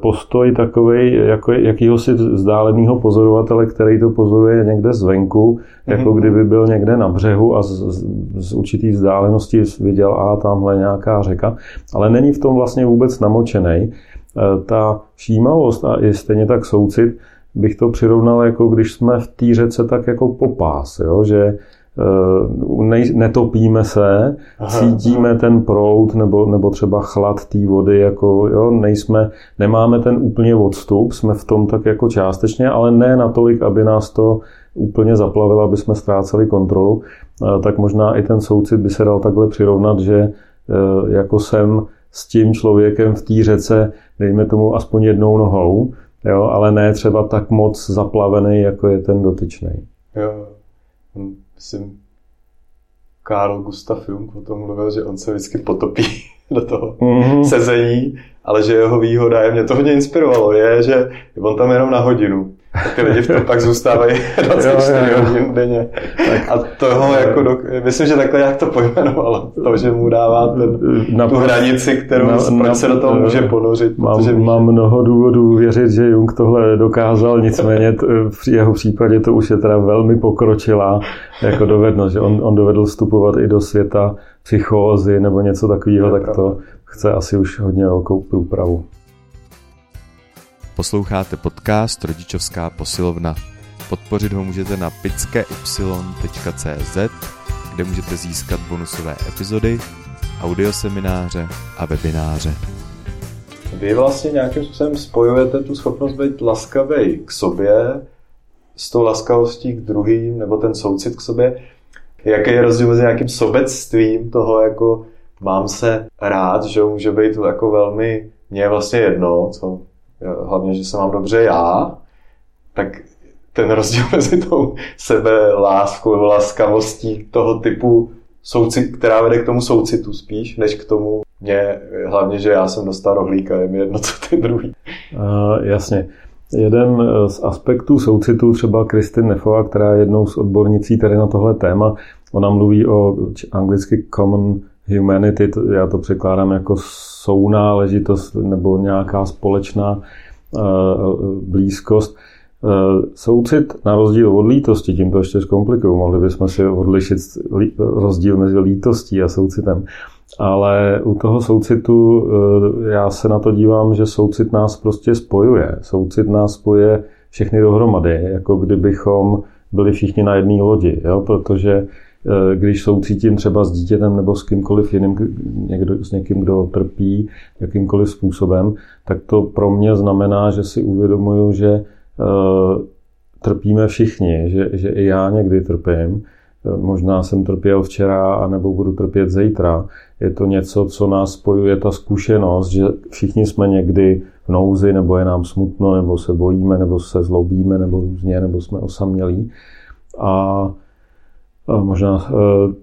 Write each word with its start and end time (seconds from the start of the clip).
postoj 0.00 0.52
takový 0.52 1.14
jako 1.14 1.52
jakýhosi 1.52 2.12
vzdáleného 2.12 3.00
pozorovatele, 3.00 3.66
který 3.66 4.00
to 4.00 4.10
pozoruje 4.10 4.64
někde 4.64 4.92
zvenku, 4.92 5.60
jako 5.86 6.10
mm-hmm. 6.10 6.18
kdyby 6.18 6.44
byl 6.44 6.66
někde 6.66 6.96
na 6.96 7.08
břehu 7.08 7.56
a 7.56 7.62
z, 7.62 7.68
z, 7.68 8.04
z 8.34 8.52
určitý 8.52 8.90
vzdálenosti 8.90 9.62
viděl, 9.80 10.12
a 10.12 10.36
tamhle 10.36 10.76
nějaká 10.76 11.22
řeka, 11.22 11.56
ale 11.94 12.10
není 12.10 12.32
v 12.32 12.38
tom 12.38 12.54
vlastně 12.54 12.86
vůbec 12.86 13.20
namočený. 13.20 13.92
Ta 14.66 15.00
všímavost 15.14 15.84
a 15.84 16.04
i 16.04 16.14
stejně 16.14 16.46
tak 16.46 16.64
soucit 16.64 17.18
bych 17.54 17.76
to 17.76 17.88
přirovnal, 17.88 18.42
jako 18.42 18.68
když 18.68 18.92
jsme 18.92 19.20
v 19.20 19.28
té 19.28 19.54
řece 19.54 19.84
tak 19.84 20.06
jako 20.06 20.28
popás, 20.28 21.00
jo? 21.04 21.24
že 21.24 21.58
uh, 21.96 22.84
nej, 22.84 23.12
netopíme 23.14 23.84
se, 23.84 24.36
aha, 24.58 24.78
cítíme 24.78 25.30
aha. 25.30 25.38
ten 25.38 25.62
prout 25.62 26.14
nebo, 26.14 26.46
nebo 26.46 26.70
třeba 26.70 27.00
chlad 27.02 27.44
té 27.44 27.66
vody, 27.66 27.98
jako 27.98 28.48
jo, 28.48 28.70
nejsme, 28.70 29.30
nemáme 29.58 29.98
ten 29.98 30.16
úplně 30.16 30.54
odstup, 30.54 31.12
jsme 31.12 31.34
v 31.34 31.44
tom 31.44 31.66
tak 31.66 31.86
jako 31.86 32.08
částečně, 32.08 32.70
ale 32.70 32.90
ne 32.90 33.16
natolik, 33.16 33.62
aby 33.62 33.84
nás 33.84 34.10
to 34.10 34.40
úplně 34.74 35.16
zaplavilo, 35.16 35.60
aby 35.60 35.76
jsme 35.76 35.94
ztráceli 35.94 36.46
kontrolu, 36.46 37.02
uh, 37.42 37.60
tak 37.62 37.78
možná 37.78 38.16
i 38.16 38.22
ten 38.22 38.40
soucit 38.40 38.80
by 38.80 38.90
se 38.90 39.04
dal 39.04 39.20
takhle 39.20 39.48
přirovnat, 39.48 39.98
že 39.98 40.32
uh, 41.02 41.10
jako 41.10 41.38
jsem 41.38 41.86
s 42.10 42.28
tím 42.28 42.54
člověkem 42.54 43.14
v 43.14 43.22
té 43.22 43.42
řece, 43.42 43.92
dejme 44.18 44.46
tomu 44.46 44.74
aspoň 44.74 45.02
jednou 45.02 45.38
nohou, 45.38 45.92
jo, 46.24 46.42
ale 46.42 46.72
ne 46.72 46.92
třeba 46.92 47.28
tak 47.28 47.50
moc 47.50 47.90
zaplavený, 47.90 48.60
jako 48.60 48.88
je 48.88 48.98
ten 48.98 49.22
dotyčný. 49.22 49.70
Jo, 50.16 50.46
myslím, 51.62 52.00
Karl 53.22 53.62
Gustav 53.62 54.08
Jung 54.08 54.36
o 54.36 54.40
tom 54.40 54.58
mluvil, 54.58 54.90
že 54.90 55.04
on 55.04 55.18
se 55.18 55.30
vždycky 55.30 55.58
potopí 55.58 56.02
do 56.50 56.66
toho 56.66 56.92
mm-hmm. 56.92 57.42
sezení, 57.42 58.18
ale 58.44 58.62
že 58.62 58.72
jeho 58.72 59.00
výhoda 59.00 59.42
je, 59.42 59.52
mě 59.52 59.64
to 59.64 59.74
hodně 59.74 59.92
inspirovalo, 59.92 60.52
je, 60.52 60.82
že 60.82 61.10
on 61.40 61.56
tam 61.56 61.70
jenom 61.70 61.90
na 61.90 62.00
hodinu 62.00 62.56
ty 62.96 63.02
lidi 63.02 63.22
v 63.22 63.26
tom 63.26 63.42
pak 63.46 63.60
zůstávají 63.60 64.20
24 64.42 64.98
hodin 65.24 65.54
denně. 65.54 65.88
A 66.48 66.58
toho 66.58 67.14
jako, 67.14 67.42
do, 67.42 67.58
myslím, 67.84 68.06
že 68.06 68.16
takhle 68.16 68.40
jak 68.40 68.56
to 68.56 68.66
pojmenovalo, 68.66 69.52
to, 69.64 69.76
že 69.76 69.90
mu 69.92 70.08
dává 70.08 70.48
ten, 70.48 70.78
na, 71.16 71.28
tu 71.28 71.36
hranici, 71.36 71.96
kterou 71.96 72.26
na, 72.26 72.36
na, 72.68 72.74
se 72.74 72.88
do 72.88 73.00
toho 73.00 73.14
může 73.14 73.42
ponořit. 73.42 73.98
Mám, 73.98 74.26
ví, 74.26 74.32
mám 74.32 74.66
mnoho 74.66 75.02
důvodů 75.02 75.54
věřit, 75.54 75.90
že 75.90 76.08
Jung 76.08 76.32
tohle 76.32 76.76
dokázal, 76.76 77.40
nicméně 77.40 77.96
v 78.30 78.48
jeho 78.48 78.72
případě 78.72 79.20
to 79.20 79.34
už 79.34 79.50
je 79.50 79.56
teda 79.56 79.78
velmi 79.78 80.16
pokročilá 80.16 81.00
jako 81.42 81.66
dovednost, 81.66 82.12
že 82.12 82.20
on, 82.20 82.40
on 82.42 82.54
dovedl 82.54 82.84
vstupovat 82.84 83.36
i 83.36 83.46
do 83.46 83.60
světa 83.60 84.14
psychózy 84.42 85.20
nebo 85.20 85.40
něco 85.40 85.68
takového, 85.68 86.10
tak 86.10 86.36
to 86.36 86.56
chce 86.84 87.12
asi 87.12 87.36
už 87.36 87.60
hodně 87.60 87.84
velkou 87.84 88.20
průpravu. 88.20 88.84
Posloucháte 90.76 91.36
podcast 91.36 92.04
Rodičovská 92.04 92.70
posilovna. 92.70 93.34
Podpořit 93.88 94.32
ho 94.32 94.44
můžete 94.44 94.76
na 94.76 94.90
pické.cz, 95.02 96.96
kde 97.74 97.84
můžete 97.84 98.16
získat 98.16 98.60
bonusové 98.68 99.16
epizody, 99.28 99.78
audiosemináře 100.40 101.48
a 101.78 101.86
webináře. 101.86 102.54
Vy 103.74 103.94
vlastně 103.94 104.30
nějakým 104.30 104.64
způsobem 104.64 104.96
spojujete 104.96 105.62
tu 105.62 105.74
schopnost 105.74 106.12
být 106.12 106.40
laskavý 106.40 107.18
k 107.24 107.30
sobě 107.30 108.06
s 108.76 108.90
tou 108.90 109.02
laskavostí 109.02 109.72
k 109.72 109.80
druhým, 109.80 110.38
nebo 110.38 110.56
ten 110.56 110.74
soucit 110.74 111.16
k 111.16 111.20
sobě. 111.20 111.62
Jaký 112.24 112.50
je 112.50 112.62
rozdíl 112.62 112.88
mezi 112.88 113.00
nějakým 113.00 113.28
sobectvím 113.28 114.30
toho, 114.30 114.60
jako 114.60 115.06
mám 115.40 115.68
se 115.68 116.06
rád, 116.22 116.64
že 116.64 116.82
může 116.82 117.12
být 117.12 117.38
jako 117.46 117.70
velmi, 117.70 118.30
mě 118.50 118.60
je 118.62 118.68
vlastně 118.68 118.98
jedno, 118.98 119.50
co 119.52 119.80
hlavně, 120.46 120.74
že 120.74 120.84
se 120.84 120.96
mám 120.96 121.10
dobře 121.10 121.42
já, 121.42 121.94
tak 122.74 123.02
ten 123.52 123.70
rozdíl 123.70 124.04
mezi 124.12 124.40
tou 124.40 124.74
sebe 124.96 125.54
láskou 125.54 126.12
nebo 126.12 126.24
laskavostí 126.24 127.28
toho 127.30 127.60
typu, 127.60 128.10
soucit, 128.42 128.96
která 128.96 129.22
vede 129.22 129.38
k 129.38 129.46
tomu 129.46 129.60
soucitu 129.60 130.12
spíš, 130.12 130.56
než 130.56 130.74
k 130.74 130.84
tomu 130.84 131.22
mě, 131.40 131.80
hlavně, 132.06 132.38
že 132.38 132.50
já 132.50 132.68
jsem 132.68 132.84
dostal 132.84 133.14
rohlíka, 133.14 133.60
je 133.60 133.68
mi 133.68 133.78
jedno, 133.78 133.98
co 133.98 134.28
ty 134.30 134.36
druhý. 134.36 134.72
Uh, 135.14 135.66
jasně. 135.66 136.08
Jeden 136.52 137.02
z 137.26 137.44
aspektů 137.44 137.98
soucitu, 137.98 138.52
třeba 138.52 138.84
Kristin 138.84 139.28
Nefová, 139.28 139.64
která 139.64 139.94
je 139.94 140.00
jednou 140.00 140.26
z 140.26 140.36
odbornicí 140.36 140.98
tady 140.98 141.16
na 141.16 141.26
tohle 141.26 141.54
téma, 141.54 141.94
ona 142.32 142.50
mluví 142.50 142.86
o 142.86 143.16
anglicky 143.52 144.06
common 144.14 144.60
humanity, 144.98 145.50
já 145.72 145.86
to 145.86 145.98
překládám 145.98 146.50
jako 146.50 146.76
sounáležitost 147.22 148.34
nebo 148.34 148.78
nějaká 148.78 149.26
společná 149.26 150.00
eh, 150.56 150.60
blízkost. 151.42 152.16
Eh, 152.64 153.06
soucit 153.14 153.84
na 153.84 153.96
rozdíl 153.96 154.38
od 154.38 154.46
lítosti, 154.46 154.94
tím 154.94 155.10
to 155.10 155.18
ještě 155.18 155.40
zkomplikuju, 155.40 155.96
mohli 155.96 156.20
bychom 156.20 156.48
si 156.48 156.66
odlišit 156.66 157.18
rozdíl 157.78 158.36
mezi 158.36 158.58
lítostí 158.58 159.22
a 159.22 159.28
soucitem. 159.28 159.84
Ale 160.38 161.00
u 161.04 161.14
toho 161.14 161.40
soucitu 161.40 162.28
eh, 162.86 162.90
já 162.92 163.10
se 163.10 163.28
na 163.28 163.38
to 163.38 163.52
dívám, 163.52 163.94
že 163.94 164.06
soucit 164.06 164.52
nás 164.52 164.76
prostě 164.76 165.14
spojuje. 165.14 165.78
Soucit 165.80 166.28
nás 166.28 166.52
spojuje 166.52 167.04
všechny 167.30 167.60
dohromady, 167.60 168.20
jako 168.22 168.56
kdybychom 168.56 169.42
byli 169.72 169.92
všichni 169.92 170.22
na 170.22 170.34
jedné 170.34 170.62
lodi, 170.62 171.00
jo? 171.04 171.20
protože 171.20 171.72
Eh, 171.78 171.86
když 172.54 172.82
soucítím 172.82 173.36
třeba 173.36 173.64
s 173.64 173.72
dítětem 173.72 174.16
nebo 174.16 174.34
s 174.34 174.42
kýmkoliv 174.42 174.94
jiným, 174.94 175.16
někdo, 175.68 176.04
s 176.04 176.12
někým, 176.12 176.40
kdo 176.40 176.68
trpí 176.72 177.28
jakýmkoliv 177.60 178.10
způsobem, 178.10 178.74
tak 179.06 179.18
to 179.26 179.42
pro 179.42 179.70
mě 179.70 179.96
znamená, 179.96 180.50
že 180.50 180.64
si 180.64 180.82
uvědomuju, 180.82 181.52
že 181.52 181.68
eh, 181.68 181.84
trpíme 183.42 183.88
všichni, 183.88 184.50
že, 184.50 184.70
že 184.72 184.88
i 184.88 185.04
já 185.04 185.30
někdy 185.30 185.60
trpím. 185.60 186.22
Eh, 186.64 186.76
možná 186.76 187.22
jsem 187.22 187.44
trpěl 187.44 187.82
včera, 187.82 188.34
anebo 188.34 188.72
budu 188.72 188.92
trpět 188.92 189.30
zítra. 189.30 189.86
Je 190.20 190.30
to 190.30 190.46
něco, 190.46 190.84
co 190.84 191.06
nás 191.06 191.32
spojuje, 191.32 191.76
ta 191.76 191.90
zkušenost, 191.90 192.68
že 192.68 192.84
všichni 193.10 193.46
jsme 193.46 193.68
někdy 193.68 194.22
v 194.44 194.48
nouzi, 194.48 194.92
nebo 194.92 195.16
je 195.16 195.24
nám 195.24 195.44
smutno, 195.44 195.96
nebo 195.96 196.18
se 196.18 196.32
bojíme, 196.32 196.78
nebo 196.78 197.00
se 197.00 197.22
zlobíme, 197.22 197.78
nebo 197.78 198.00
různě, 198.00 198.40
nebo 198.40 198.60
jsme 198.60 198.78
osamělí. 198.78 199.50
A 200.18 200.70
možná 201.68 202.26
e, 202.30 202.82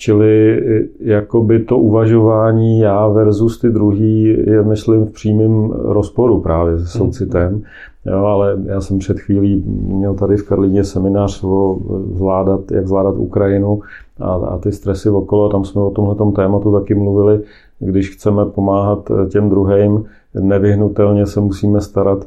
Čili 0.00 0.62
jakoby 1.00 1.58
to 1.58 1.78
uvažování 1.78 2.80
já 2.80 3.08
versus 3.08 3.60
ty 3.60 3.70
druhý 3.70 4.24
je, 4.24 4.62
myslím, 4.62 5.04
v 5.04 5.12
přímém 5.12 5.70
rozporu 5.70 6.40
právě 6.40 6.78
se 6.78 6.98
hmm. 6.98 7.06
soucitem. 7.06 7.62
Jo, 8.06 8.24
ale 8.24 8.58
já 8.64 8.80
jsem 8.80 8.98
před 8.98 9.20
chvílí 9.20 9.64
měl 9.66 10.14
tady 10.14 10.36
v 10.36 10.48
Karlíně 10.48 10.84
seminář 10.84 11.44
o 11.44 11.78
zvládat, 12.14 12.72
jak 12.72 12.88
zvládat 12.88 13.14
Ukrajinu 13.16 13.80
a, 14.20 14.32
a 14.32 14.58
ty 14.58 14.72
stresy 14.72 15.10
okolo. 15.10 15.48
Tam 15.48 15.64
jsme 15.64 15.80
o 15.80 15.90
tomhle 15.90 16.32
tématu 16.36 16.72
taky 16.72 16.94
mluvili. 16.94 17.40
Když 17.78 18.10
chceme 18.10 18.46
pomáhat 18.46 19.10
těm 19.28 19.48
druhým, 19.48 20.04
nevyhnutelně 20.40 21.26
se 21.26 21.40
musíme 21.40 21.80
starat 21.80 22.26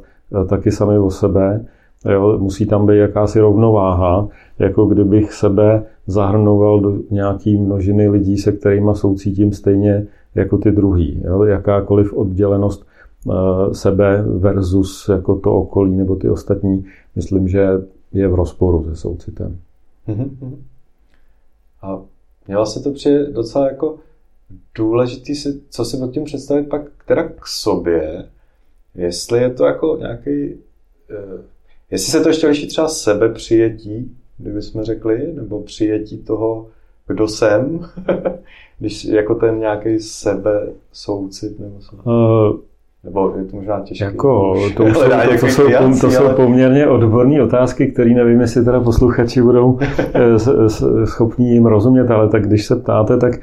taky 0.50 0.72
sami 0.72 1.00
o 1.00 1.10
sebe. 1.10 1.66
Jo, 2.12 2.38
musí 2.40 2.66
tam 2.66 2.86
být 2.86 2.98
jakási 2.98 3.40
rovnováha, 3.40 4.28
jako 4.60 4.86
kdybych 4.86 5.34
sebe 5.34 5.84
zahrnoval 6.08 6.80
do 6.80 6.98
nějaký 7.12 7.58
množiny 7.58 8.10
lidí, 8.10 8.38
se 8.38 8.52
kterými 8.52 8.92
soucítím 8.94 9.54
stejně 9.54 10.08
jako 10.36 10.58
ty 10.58 10.72
druhý. 10.72 11.22
Jo? 11.26 11.44
Jakákoliv 11.44 12.14
oddělenost 12.14 12.86
eh, 13.32 13.34
sebe 13.74 14.22
versus 14.22 15.10
jako 15.10 15.36
to 15.36 15.56
okolí 15.56 15.98
nebo 15.98 16.16
ty 16.16 16.30
ostatní, 16.30 16.86
myslím, 17.16 17.48
že 17.48 17.68
je 18.14 18.28
v 18.28 18.36
rozporu 18.36 18.84
se 18.84 18.96
soucitem. 18.96 19.58
Mm-hmm. 20.08 20.56
A 21.82 22.02
měla 22.48 22.66
se 22.66 22.80
to 22.80 22.92
přijde 22.92 23.32
docela 23.32 23.68
jako 23.68 23.96
důležitý, 24.76 25.36
si, 25.36 25.62
co 25.70 25.86
si 25.86 25.98
pod 25.98 26.12
tím 26.12 26.24
představit 26.24 26.70
pak 26.70 26.82
teda 27.08 27.24
k 27.24 27.48
sobě, 27.48 28.26
jestli 28.96 29.40
je 29.40 29.50
to 29.50 29.66
jako 29.66 29.98
nějaký, 30.00 30.56
eh, 31.10 31.44
jestli 31.94 32.12
se 32.12 32.22
to 32.22 32.30
ještě 32.30 32.48
liší 32.48 32.68
třeba 32.68 32.88
sebepřijetí, 32.88 34.12
kdybychom 34.38 34.84
řekli, 34.84 35.34
nebo 35.36 35.62
přijetí 35.62 36.18
toho, 36.18 36.66
kdo 37.08 37.28
jsem, 37.28 37.80
když 38.80 39.06
jako 39.06 39.36
ten 39.36 39.60
nějaký 39.60 40.00
sebe 40.00 40.68
soucit, 40.94 41.60
nebo 41.60 41.76
co? 41.80 41.96
Uh, 41.96 42.60
nebo 43.04 43.34
je 43.38 43.46
to 43.46 43.56
možná 43.56 43.80
těžké. 43.80 44.06
Jako, 44.06 44.56
to, 44.78 44.84
jsou, 44.94 44.94
to, 44.94 45.40
to, 45.40 45.48
jsou, 45.48 45.64
to, 45.64 46.00
to 46.02 46.12
jsou 46.12 46.30
poměrně 46.36 46.88
odborné 46.88 47.44
otázky, 47.44 47.88
které 47.88 48.10
nevím, 48.10 48.42
jestli 48.42 48.66
teda 48.66 48.80
posluchači 48.80 49.42
budou 49.42 49.80
eh, 50.14 51.06
schopní 51.06 51.54
jim 51.54 51.66
rozumět, 51.66 52.12
ale 52.12 52.30
tak 52.30 52.48
když 52.48 52.66
se 52.66 52.76
ptáte, 52.76 53.18
tak 53.18 53.34